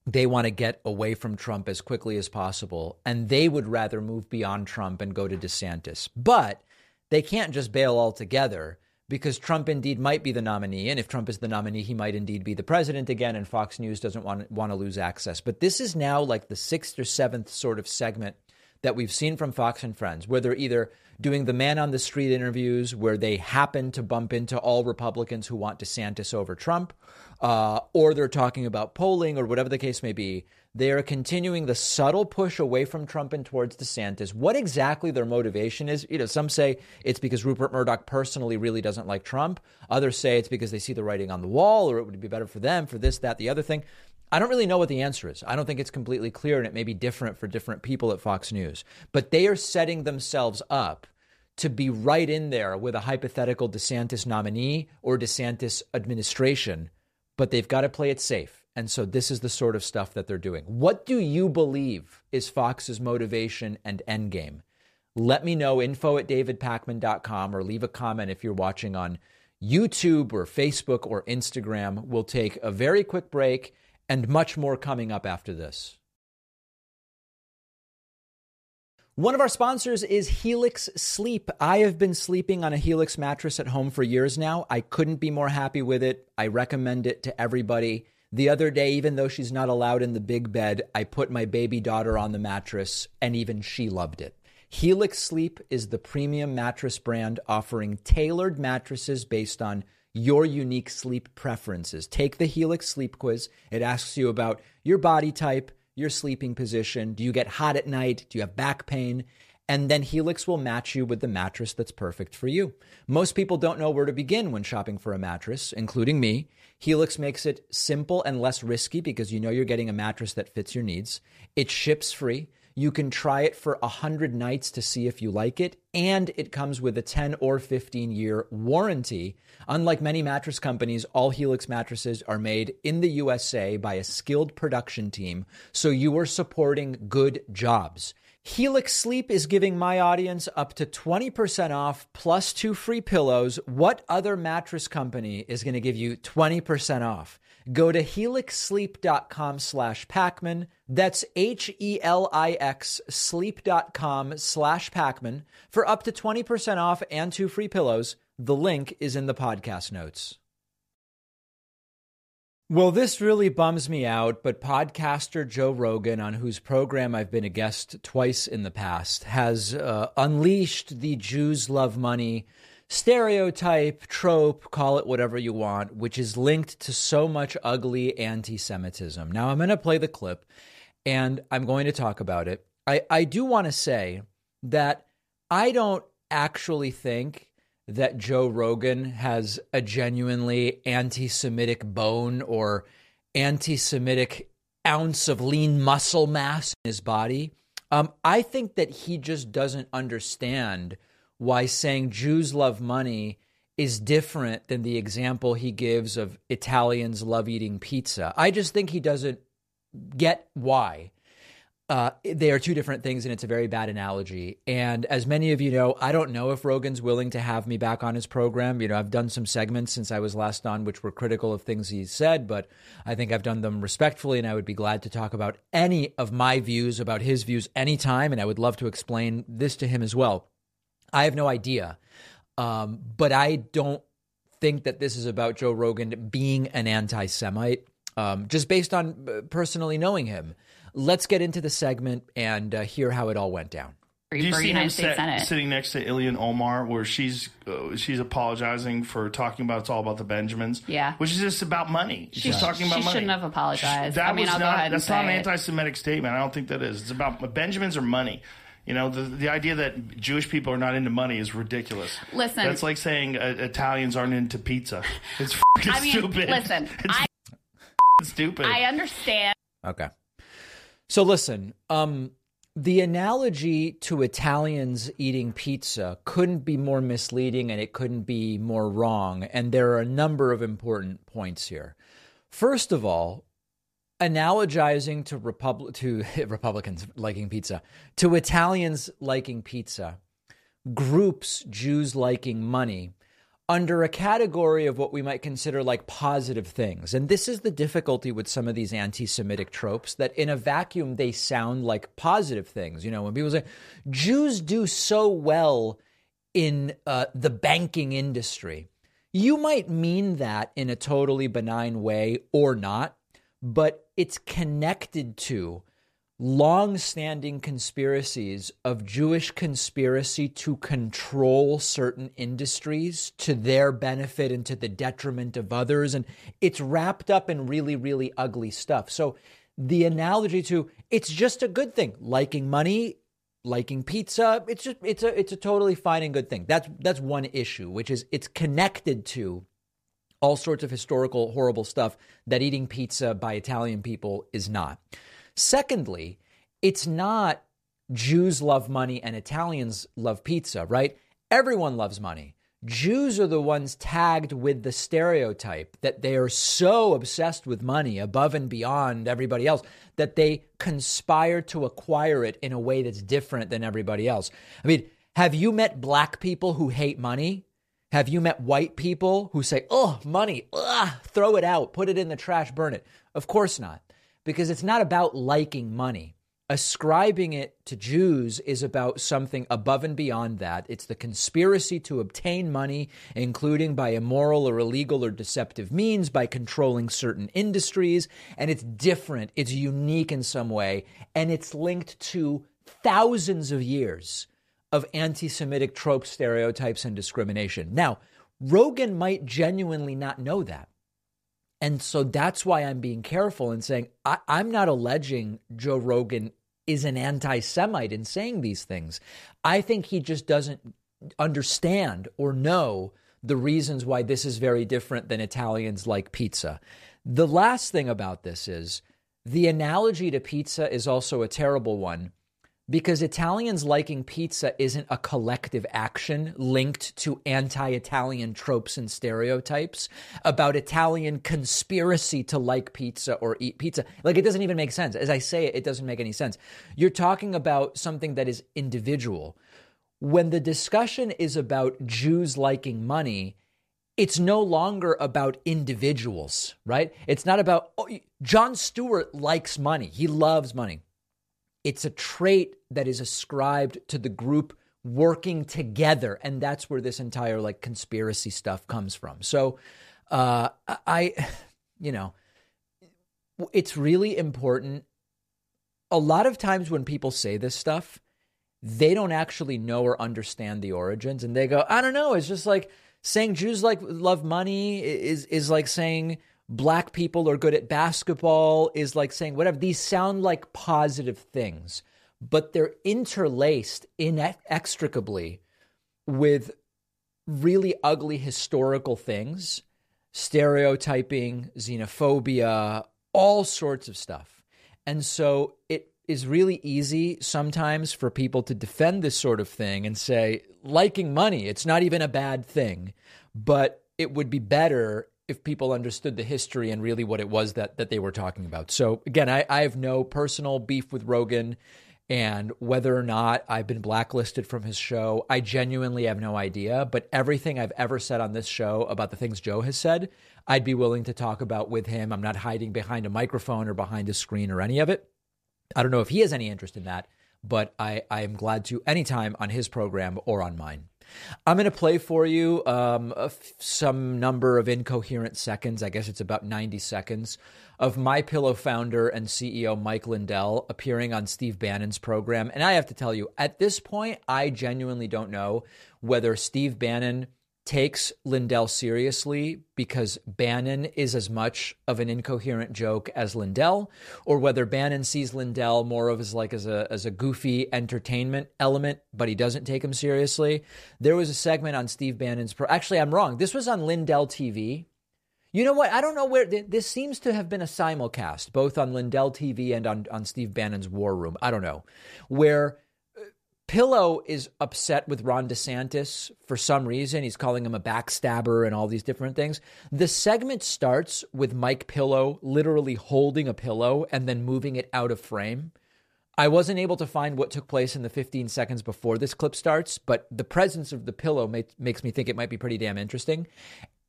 [0.06, 2.98] they want to get away from Trump as quickly as possible.
[3.04, 6.08] And they would rather move beyond Trump and go to DeSantis.
[6.16, 6.62] But
[7.10, 10.90] they can't just bail altogether because Trump indeed might be the nominee.
[10.90, 13.36] And if Trump is the nominee, he might indeed be the president again.
[13.36, 15.40] And Fox News doesn't want, want to lose access.
[15.40, 18.36] But this is now like the sixth or seventh sort of segment
[18.82, 20.90] that we've seen from Fox and Friends, where they're either
[21.20, 25.48] doing the man on the street interviews where they happen to bump into all Republicans
[25.48, 26.92] who want DeSantis over Trump,
[27.40, 30.46] uh, or they're talking about polling or whatever the case may be.
[30.74, 34.34] They are continuing the subtle push away from Trump and towards DeSantis.
[34.34, 38.80] What exactly their motivation is, you know, some say it's because Rupert Murdoch personally really
[38.80, 39.60] doesn't like Trump.
[39.90, 42.28] Others say it's because they see the writing on the wall or it would be
[42.28, 43.82] better for them for this, that, the other thing.
[44.30, 45.42] I don't really know what the answer is.
[45.46, 48.20] I don't think it's completely clear, and it may be different for different people at
[48.20, 48.84] Fox News.
[49.10, 51.06] But they are setting themselves up
[51.56, 56.90] to be right in there with a hypothetical DeSantis nominee or DeSantis administration,
[57.36, 58.57] but they've got to play it safe.
[58.78, 60.62] And so this is the sort of stuff that they're doing.
[60.66, 64.60] What do you believe is Fox's motivation and endgame?
[65.16, 69.18] Let me know info at davidpakman.com or leave a comment if you're watching on
[69.60, 72.04] YouTube or Facebook or Instagram.
[72.04, 73.74] We'll take a very quick break
[74.08, 75.98] and much more coming up after this.
[79.16, 81.50] One of our sponsors is Helix Sleep.
[81.60, 84.66] I have been sleeping on a Helix mattress at home for years now.
[84.70, 86.28] I couldn't be more happy with it.
[86.38, 88.06] I recommend it to everybody.
[88.30, 91.46] The other day, even though she's not allowed in the big bed, I put my
[91.46, 94.36] baby daughter on the mattress, and even she loved it.
[94.68, 101.34] Helix Sleep is the premium mattress brand offering tailored mattresses based on your unique sleep
[101.34, 102.06] preferences.
[102.06, 103.48] Take the Helix Sleep Quiz.
[103.70, 107.14] It asks you about your body type, your sleeping position.
[107.14, 108.26] Do you get hot at night?
[108.28, 109.24] Do you have back pain?
[109.70, 112.74] And then Helix will match you with the mattress that's perfect for you.
[113.06, 116.48] Most people don't know where to begin when shopping for a mattress, including me.
[116.78, 120.54] Helix makes it simple and less risky because you know you're getting a mattress that
[120.54, 121.20] fits your needs.
[121.56, 122.48] It ships free.
[122.76, 126.52] You can try it for 100 nights to see if you like it, and it
[126.52, 129.36] comes with a 10 or 15 year warranty.
[129.66, 134.54] Unlike many mattress companies, all Helix mattresses are made in the USA by a skilled
[134.54, 138.14] production team, so you are supporting good jobs.
[138.48, 143.60] Helix Sleep is giving my audience up to 20% off plus two free pillows.
[143.66, 147.38] What other mattress company is going to give you 20% off?
[147.70, 150.68] Go to helixsleep.com slash Pakman.
[150.88, 157.30] That's H E L I X sleep.com slash Pakman for up to 20% off and
[157.30, 158.16] two free pillows.
[158.38, 160.38] The link is in the podcast notes.
[162.70, 167.44] Well, this really bums me out, but podcaster Joe Rogan, on whose program I've been
[167.44, 172.46] a guest twice in the past, has uh, unleashed the Jews love money
[172.90, 178.58] stereotype, trope, call it whatever you want, which is linked to so much ugly anti
[178.58, 179.32] Semitism.
[179.32, 180.44] Now, I'm going to play the clip
[181.06, 182.66] and I'm going to talk about it.
[182.86, 184.22] I, I do want to say
[184.64, 185.06] that
[185.50, 187.47] I don't actually think
[187.88, 192.84] that Joe Rogan has a genuinely anti Semitic bone or
[193.34, 194.50] anti Semitic
[194.86, 197.52] ounce of lean muscle mass in his body.
[197.90, 200.98] Um, I think that he just doesn't understand
[201.38, 203.38] why saying Jews love money
[203.78, 208.34] is different than the example he gives of Italians love eating pizza.
[208.36, 209.40] I just think he doesn't
[210.16, 211.12] get why.
[211.88, 214.58] Uh, they are two different things, and it's a very bad analogy.
[214.66, 217.78] And as many of you know, I don't know if Rogan's willing to have me
[217.78, 218.82] back on his program.
[218.82, 221.62] You know, I've done some segments since I was last on, which were critical of
[221.62, 222.68] things he said, but
[223.06, 226.12] I think I've done them respectfully, and I would be glad to talk about any
[226.18, 229.86] of my views about his views anytime, and I would love to explain this to
[229.86, 230.50] him as well.
[231.10, 231.96] I have no idea,
[232.58, 234.02] um, but I don't
[234.60, 237.86] think that this is about Joe Rogan being an anti Semite,
[238.18, 240.54] um, just based on uh, personally knowing him
[240.98, 243.94] let's get into the segment and uh, hear how it all went down.
[244.30, 249.04] Do you see him set, sitting next to Ilhan Omar, where she's uh, she's apologizing
[249.04, 250.82] for talking about it's all about the Benjamins?
[250.86, 252.28] Yeah, which is just about money.
[252.32, 253.14] She, she's talking about she money.
[253.14, 254.16] shouldn't have apologized.
[254.16, 254.90] That I mean, was I'll not.
[254.90, 256.34] that's not an anti-Semitic statement.
[256.34, 257.00] I don't think that is.
[257.00, 258.42] It's about Benjamins or money.
[258.84, 262.14] You know, the the idea that Jewish people are not into money is ridiculous.
[262.34, 265.02] Listen, that's like saying uh, Italians aren't into pizza.
[265.38, 266.50] It's I mean, stupid.
[266.50, 267.26] Listen, it's I,
[268.24, 268.66] stupid.
[268.66, 269.54] I understand.
[269.86, 270.08] Okay.
[271.08, 272.32] So listen, um,
[272.76, 278.88] the analogy to Italians eating pizza couldn't be more misleading and it couldn't be more
[278.90, 279.44] wrong.
[279.44, 281.96] And there are a number of important points here.
[282.50, 283.46] First of all,
[284.20, 287.82] analogizing to Repub- to Republicans liking pizza,
[288.16, 290.18] to Italians liking pizza,
[290.94, 293.14] groups Jews liking money
[293.68, 297.12] under a category of what we might consider like positive things.
[297.12, 300.56] And this is the difficulty with some of these anti Semitic tropes that in a
[300.56, 303.04] vacuum they sound like positive things.
[303.04, 303.64] You know, when people say
[304.08, 305.98] Jews do so well
[306.54, 308.88] in uh, the banking industry,
[309.32, 313.16] you might mean that in a totally benign way or not,
[313.62, 315.82] but it's connected to
[316.40, 324.88] long-standing conspiracies of Jewish conspiracy to control certain industries to their benefit and to the
[324.88, 326.24] detriment of others and
[326.60, 329.10] it's wrapped up in really really ugly stuff.
[329.10, 329.34] So
[329.76, 333.16] the analogy to it's just a good thing liking money
[333.64, 336.66] liking pizza it's just it's a it's a totally fine and good thing.
[336.68, 339.66] That's that's one issue which is it's connected to
[340.40, 342.16] all sorts of historical horrible stuff
[342.46, 345.00] that eating pizza by Italian people is not.
[345.58, 346.38] Secondly,
[346.82, 347.62] it's not
[348.12, 351.18] Jews love money and Italians love pizza, right?
[351.50, 352.54] Everyone loves money.
[352.84, 358.20] Jews are the ones tagged with the stereotype that they are so obsessed with money
[358.20, 359.82] above and beyond everybody else
[360.14, 364.52] that they conspire to acquire it in a way that's different than everybody else.
[364.84, 367.64] I mean, have you met black people who hate money?
[368.12, 372.16] Have you met white people who say, oh, money, ugh, throw it out, put it
[372.16, 373.04] in the trash, burn it?
[373.34, 374.02] Of course not
[374.48, 376.34] because it's not about liking money.
[376.70, 380.86] Ascribing it to Jews is about something above and beyond that.
[380.88, 386.46] It's the conspiracy to obtain money, including by immoral or illegal or deceptive means, by
[386.46, 388.26] controlling certain industries.
[388.56, 394.46] And it's different, it's unique in some way, and it's linked to thousands of years
[394.90, 397.90] of anti Semitic tropes, stereotypes, and discrimination.
[397.92, 398.20] Now,
[398.62, 400.88] Rogan might genuinely not know that.
[401.80, 406.52] And so that's why I'm being careful and saying I, am not alleging Joe Rogan
[406.86, 409.20] is an anti Semite in saying these things.
[409.62, 410.80] I think he just doesn't
[411.38, 413.12] understand or know
[413.42, 416.80] the reasons why this is very different than Italians like pizza.
[417.24, 419.02] The last thing about this is
[419.44, 422.32] the analogy to pizza is also a terrible one
[422.90, 430.08] because Italians liking pizza isn't a collective action linked to anti Italian tropes and stereotypes
[430.44, 434.04] about Italian conspiracy to like pizza or eat pizza.
[434.24, 435.14] Like, it doesn't even make sense.
[435.14, 436.56] As I say it, it doesn't make any sense.
[436.96, 439.56] You're talking about something that is individual.
[440.20, 443.56] When the discussion is about Jews liking money,
[444.16, 447.14] it's no longer about individuals, right?
[447.28, 448.08] It's not about, oh,
[448.42, 450.06] Jon Stewart likes money.
[450.06, 451.02] He loves money.
[451.88, 456.38] It's a trait that is ascribed to the group working together.
[456.42, 459.40] And that's where this entire like conspiracy stuff comes from.
[459.40, 459.78] So
[460.30, 460.68] uh,
[461.06, 461.32] I,
[461.98, 462.34] you know,
[463.72, 465.06] it's really important.
[466.10, 468.18] A lot of times when people say this stuff,
[468.82, 472.48] they don't actually know or understand the origins and they go, I don't know, it's
[472.48, 472.90] just like
[473.22, 476.36] saying Jews like love money is is like saying
[476.68, 482.02] black people are good at basketball is like saying whatever these sound like positive things
[482.40, 485.60] but they're interlaced inextricably
[486.26, 486.70] with
[487.46, 489.82] really ugly historical things
[490.32, 494.62] stereotyping xenophobia all sorts of stuff
[495.06, 500.06] and so it is really easy sometimes for people to defend this sort of thing
[500.06, 503.14] and say, liking money, it's not even a bad thing.
[503.54, 507.72] But it would be better if people understood the history and really what it was
[507.72, 508.90] that, that they were talking about.
[508.90, 511.76] So, again, I, I have no personal beef with Rogan
[512.30, 517.06] and whether or not I've been blacklisted from his show, I genuinely have no idea.
[517.06, 520.28] But everything I've ever said on this show about the things Joe has said,
[520.66, 522.32] I'd be willing to talk about with him.
[522.32, 525.30] I'm not hiding behind a microphone or behind a screen or any of it.
[525.96, 527.28] I don't know if he has any interest in that,
[527.64, 531.04] but I, I am glad to anytime on his program or on mine.
[531.66, 533.34] I'm going to play for you um,
[533.78, 536.02] some number of incoherent seconds.
[536.02, 537.58] I guess it's about 90 seconds
[537.98, 542.70] of My Pillow founder and CEO Mike Lindell appearing on Steve Bannon's program.
[542.72, 545.84] And I have to tell you, at this point, I genuinely don't know
[546.20, 547.46] whether Steve Bannon
[547.88, 554.10] takes Lindell seriously because Bannon is as much of an incoherent joke as Lindell,
[554.44, 558.68] or whether Bannon sees Lindell more of as like as a as a goofy entertainment
[558.78, 560.84] element, but he doesn't take him seriously.
[561.18, 562.86] There was a segment on Steve Bannon's pro.
[562.88, 563.56] Actually, I'm wrong.
[563.56, 565.06] This was on Lindell TV.
[565.72, 566.12] You know what?
[566.12, 569.96] I don't know where this seems to have been a simulcast, both on Lindell TV
[569.96, 571.56] and on, on Steve Bannon's War Room.
[571.62, 572.04] I don't know.
[572.48, 572.98] Where
[573.88, 577.42] Pillow is upset with Ron DeSantis for some reason.
[577.42, 579.80] He's calling him a backstabber and all these different things.
[580.12, 585.30] The segment starts with Mike Pillow literally holding a pillow and then moving it out
[585.30, 585.92] of frame.
[586.58, 589.74] I wasn't able to find what took place in the 15 seconds before this clip
[589.74, 591.66] starts, but the presence of the pillow
[591.98, 593.68] makes me think it might be pretty damn interesting.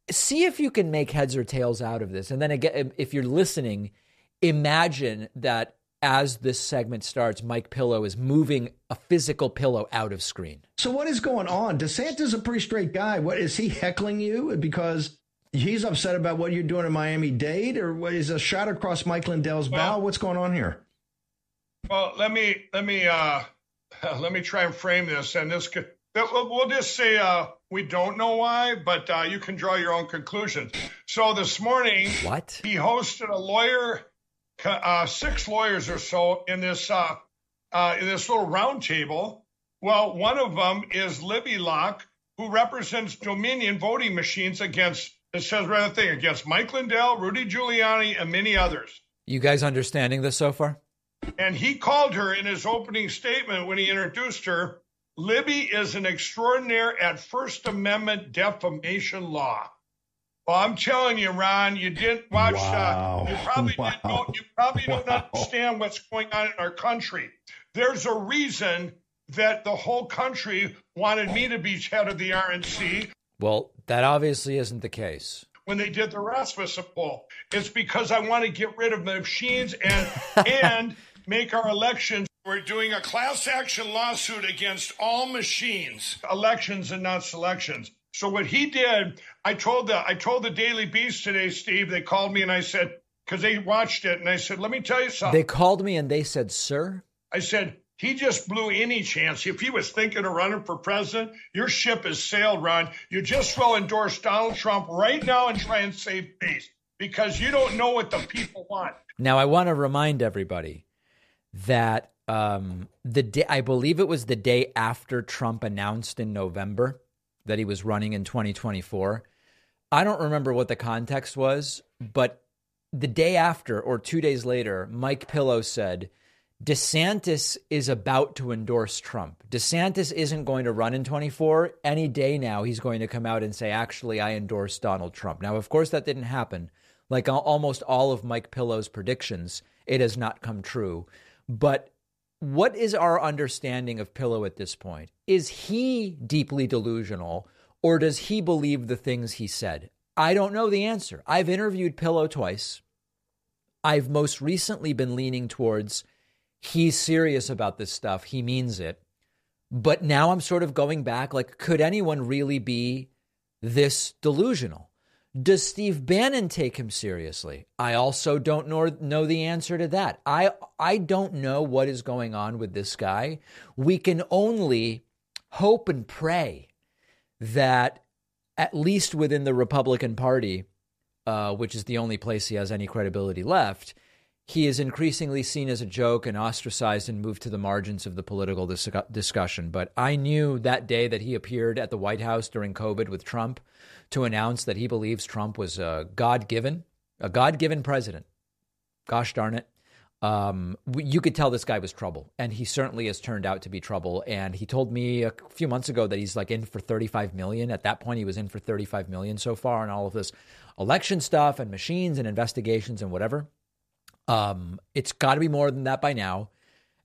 [0.09, 2.31] See if you can make heads or tails out of this.
[2.31, 3.91] And then again, if you're listening,
[4.41, 10.21] imagine that as this segment starts, Mike Pillow is moving a physical pillow out of
[10.21, 10.61] screen.
[10.77, 11.77] So what is going on?
[11.77, 13.19] DeSantis is a pretty straight guy.
[13.19, 15.17] What is he heckling you because
[15.51, 19.05] he's upset about what you're doing in Miami Dade, or what is a shot across
[19.05, 19.99] Mike Lindell's well, bow?
[19.99, 20.81] What's going on here?
[21.89, 23.41] Well, let me let me uh,
[24.19, 28.17] let me try and frame this, and this could we'll just say uh, we don't
[28.17, 30.71] know why, but uh, you can draw your own conclusions.
[31.07, 34.01] So this morning, what he hosted a lawyer
[34.65, 37.15] uh, six lawyers or so in this uh,
[37.71, 39.41] uh, in this little roundtable.
[39.81, 42.05] Well, one of them is Libby Locke,
[42.37, 45.15] who represents Dominion voting machines against.
[45.31, 49.01] It says rather thing against Mike Lindell, Rudy Giuliani, and many others.
[49.27, 50.79] You guys understanding this so far?
[51.37, 54.81] And he called her in his opening statement when he introduced her.
[55.17, 59.69] Libby is an extraordinaire at First Amendment defamation law.
[60.49, 62.55] Well, I'm telling you, Ron, you didn't watch.
[62.55, 63.27] Wow.
[63.27, 63.89] Uh, you probably wow.
[63.91, 65.03] didn't know, You probably wow.
[65.05, 67.29] don't understand what's going on in our country.
[67.75, 68.93] There's a reason
[69.35, 73.11] that the whole country wanted me to be head of the RNC.
[73.39, 75.45] Well, that obviously isn't the case.
[75.65, 79.19] When they did the Rasmussen poll, it's because I want to get rid of the
[79.19, 80.07] machines and
[80.47, 80.95] and
[81.27, 82.27] make our elections.
[82.43, 87.91] We're doing a class action lawsuit against all machines, elections and not selections.
[88.11, 91.89] So what he did, I told the I told the Daily Beast today, Steve.
[91.89, 94.81] They called me and I said because they watched it, and I said, "Let me
[94.81, 98.69] tell you something." They called me and they said, "Sir," I said, "He just blew
[98.69, 99.45] any chance.
[99.45, 102.89] If he was thinking of running for president, your ship has sailed, Ron.
[103.09, 107.51] You just well endorse Donald Trump right now and try and save face because you
[107.51, 110.85] don't know what the people want." Now, I want to remind everybody
[111.65, 117.01] that um, the day I believe it was the day after Trump announced in November
[117.49, 119.23] that he was running in 2024.
[119.91, 122.41] I don't remember what the context was, but
[122.93, 126.09] the day after or two days later, Mike Pillow said,
[126.63, 129.43] DeSantis is about to endorse Trump.
[129.49, 131.71] DeSantis isn't going to run in 24.
[131.83, 135.41] Any day now, he's going to come out and say, actually, I endorse Donald Trump.
[135.41, 136.69] Now, of course, that didn't happen.
[137.09, 141.07] Like almost all of Mike Pillow's predictions, it has not come true.
[141.47, 141.91] But
[142.39, 145.11] what is our understanding of Pillow at this point?
[145.27, 147.47] Is he deeply delusional
[147.81, 149.89] or does he believe the things he said?
[150.15, 151.23] I don't know the answer.
[151.25, 152.81] I've interviewed Pillow twice.
[153.83, 156.03] I've most recently been leaning towards
[156.61, 159.01] he's serious about this stuff, he means it.
[159.71, 163.09] But now I'm sort of going back like, could anyone really be
[163.61, 164.88] this delusional?
[165.39, 167.67] Does Steve Bannon take him seriously?
[167.77, 170.21] I also don't know, know the answer to that.
[170.25, 173.39] I I don't know what is going on with this guy.
[173.75, 175.05] We can only
[175.51, 176.69] hope and pray
[177.39, 178.03] that
[178.57, 180.65] at least within the Republican Party,
[181.27, 183.93] uh, which is the only place he has any credibility left,
[184.49, 188.15] he is increasingly seen as a joke and ostracized and moved to the margins of
[188.15, 189.69] the political dis- discussion.
[189.69, 193.23] But I knew that day that he appeared at the White House during COVID with
[193.23, 193.59] Trump
[194.09, 196.83] to announce that he believes Trump was a God given,
[197.19, 198.25] a God given president.
[199.07, 199.67] Gosh darn it.
[200.23, 203.69] Um, you could tell this guy was trouble, and he certainly has turned out to
[203.69, 204.23] be trouble.
[204.25, 207.69] And he told me a few months ago that he's like in for 35 million.
[207.69, 210.31] At that point, he was in for 35 million so far, and all of this
[210.79, 213.47] election stuff and machines and investigations and whatever.
[214.29, 216.49] Um, it's got to be more than that by now.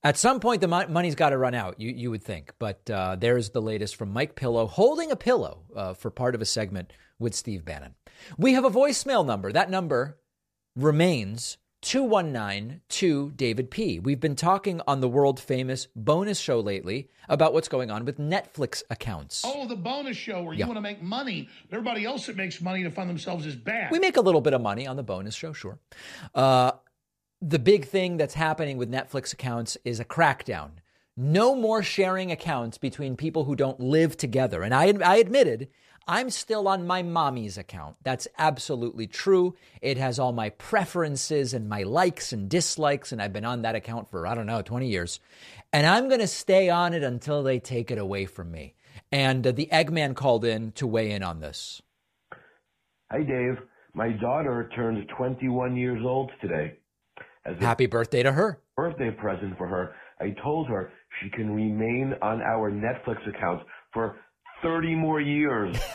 [0.03, 1.81] At some point, the mo- money's got to run out.
[1.81, 5.62] You you would think, but uh, there's the latest from Mike Pillow holding a pillow
[5.75, 7.95] uh, for part of a segment with Steve Bannon.
[8.37, 9.51] We have a voicemail number.
[9.51, 10.18] That number
[10.77, 13.99] remains 2192 David P.
[13.99, 18.18] We've been talking on the world famous bonus show lately about what's going on with
[18.18, 19.43] Netflix accounts.
[19.47, 20.64] Oh, the bonus show where Yeah.
[20.64, 21.49] you want to make money.
[21.72, 23.91] Everybody else that makes money to fund themselves is bad.
[23.91, 25.79] We make a little bit of money on the bonus show, sure.
[26.35, 26.72] Uh,
[27.41, 30.70] the big thing that's happening with Netflix accounts is a crackdown.
[31.16, 34.62] No more sharing accounts between people who don't live together.
[34.62, 35.68] And I, I admitted
[36.07, 37.97] I'm still on my mommy's account.
[38.03, 39.55] That's absolutely true.
[39.80, 43.12] It has all my preferences and my likes and dislikes.
[43.12, 45.20] And I've been on that account for, I don't know, 20 years.
[45.72, 48.74] And I'm going to stay on it until they take it away from me.
[49.11, 51.80] And uh, the Eggman called in to weigh in on this.
[53.11, 53.59] Hi, Dave.
[53.95, 56.74] My daughter turns 21 years old today.
[57.47, 58.61] As Happy birthday to her.
[58.77, 64.17] birthday present for her, I told her she can remain on our Netflix account for
[64.63, 65.77] 30 more years.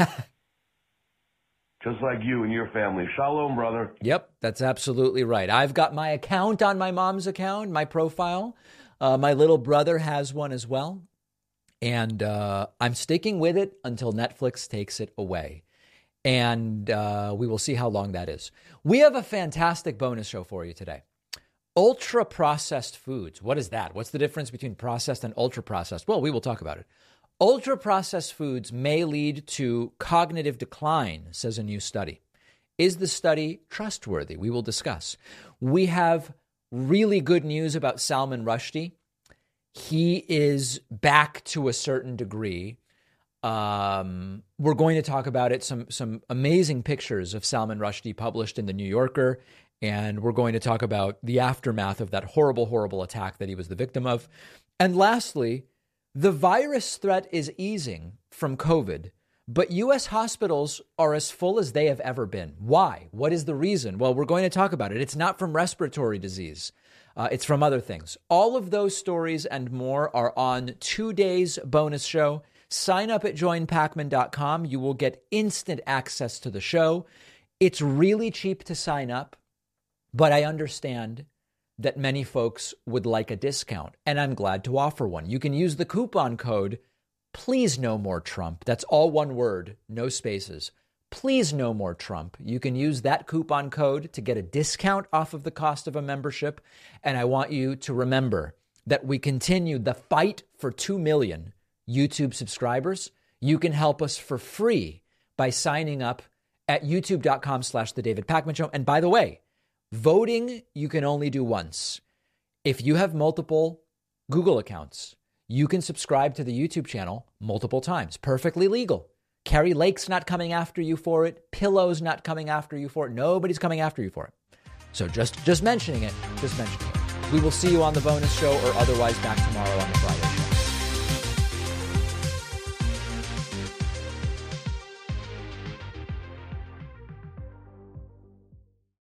[1.84, 3.06] Just like you and your family.
[3.16, 3.96] Shalom, brother.
[4.02, 5.50] Yep, that's absolutely right.
[5.50, 8.56] I've got my account on my mom's account, my profile.
[9.00, 11.02] Uh, my little brother has one as well.
[11.82, 15.64] And uh, I'm sticking with it until Netflix takes it away.
[16.26, 18.52] And uh, we will see how long that is.
[18.84, 21.04] We have a fantastic bonus show for you today.
[21.80, 23.42] Ultra processed foods.
[23.42, 23.96] What is that?
[23.96, 26.10] What's the difference between processed and ultra processed?
[26.10, 26.86] Well, we will talk about it.
[27.40, 32.20] Ultra processed foods may lead to cognitive decline, says a new study.
[32.78, 34.36] Is the study trustworthy?
[34.36, 35.16] We will discuss.
[35.62, 36.34] We have
[36.70, 38.92] really good news about Salman Rushdie.
[39.74, 42.78] He is back to a certain degree.
[43.42, 45.64] Um, we're going to talk about it.
[45.64, 49.40] Some some amazing pictures of Salman Rushdie published in the New Yorker,
[49.82, 53.56] and we're going to talk about the aftermath of that horrible, horrible attack that he
[53.56, 54.28] was the victim of.
[54.80, 55.66] And lastly,
[56.14, 59.12] the virus threat is easing from COVID,
[59.48, 60.08] but U.S.
[60.08, 62.56] hospitals are as full as they have ever been.
[62.60, 63.08] Why?
[63.12, 63.98] What is the reason?
[63.98, 65.02] Well, we're going to talk about it.
[65.02, 66.72] It's not from respiratory disease.
[67.16, 68.18] Uh, it's from other things.
[68.30, 72.44] All of those stories and more are on today's bonus show.
[72.70, 74.66] Sign up at joinpakman.com.
[74.66, 77.06] You will get instant access to the show.
[77.60, 79.36] It's really cheap to sign up,
[80.14, 81.26] but I understand
[81.78, 85.30] that many folks would like a discount, and I'm glad to offer one.
[85.30, 86.80] You can use the coupon code
[87.34, 88.66] Please No More Trump.
[88.66, 90.72] That's all one word, no spaces.
[91.10, 92.38] Please No More Trump.
[92.44, 95.96] You can use that coupon code to get a discount off of the cost of
[95.96, 96.62] a membership.
[97.04, 98.56] And I want you to remember
[98.86, 101.54] that we continue the fight for 2 million
[101.88, 103.12] YouTube subscribers.
[103.40, 105.02] You can help us for free
[105.38, 106.22] by signing up
[106.68, 108.70] at youtube.com slash the David Show.
[108.74, 109.42] And by the way,
[109.92, 112.02] voting you can only do once.
[112.64, 113.82] If you have multiple
[114.30, 115.16] Google accounts,
[115.48, 118.18] you can subscribe to the YouTube channel multiple times.
[118.18, 119.08] Perfectly legal.
[119.46, 121.52] Kari Lake's not coming after you for it.
[121.52, 123.14] Pillow's not coming after you for it.
[123.14, 124.34] Nobody's coming after you for it.
[124.92, 127.34] So just just mentioning it, just mentioning it.
[127.34, 130.09] We will see you on the bonus show or otherwise back tomorrow on the Friday.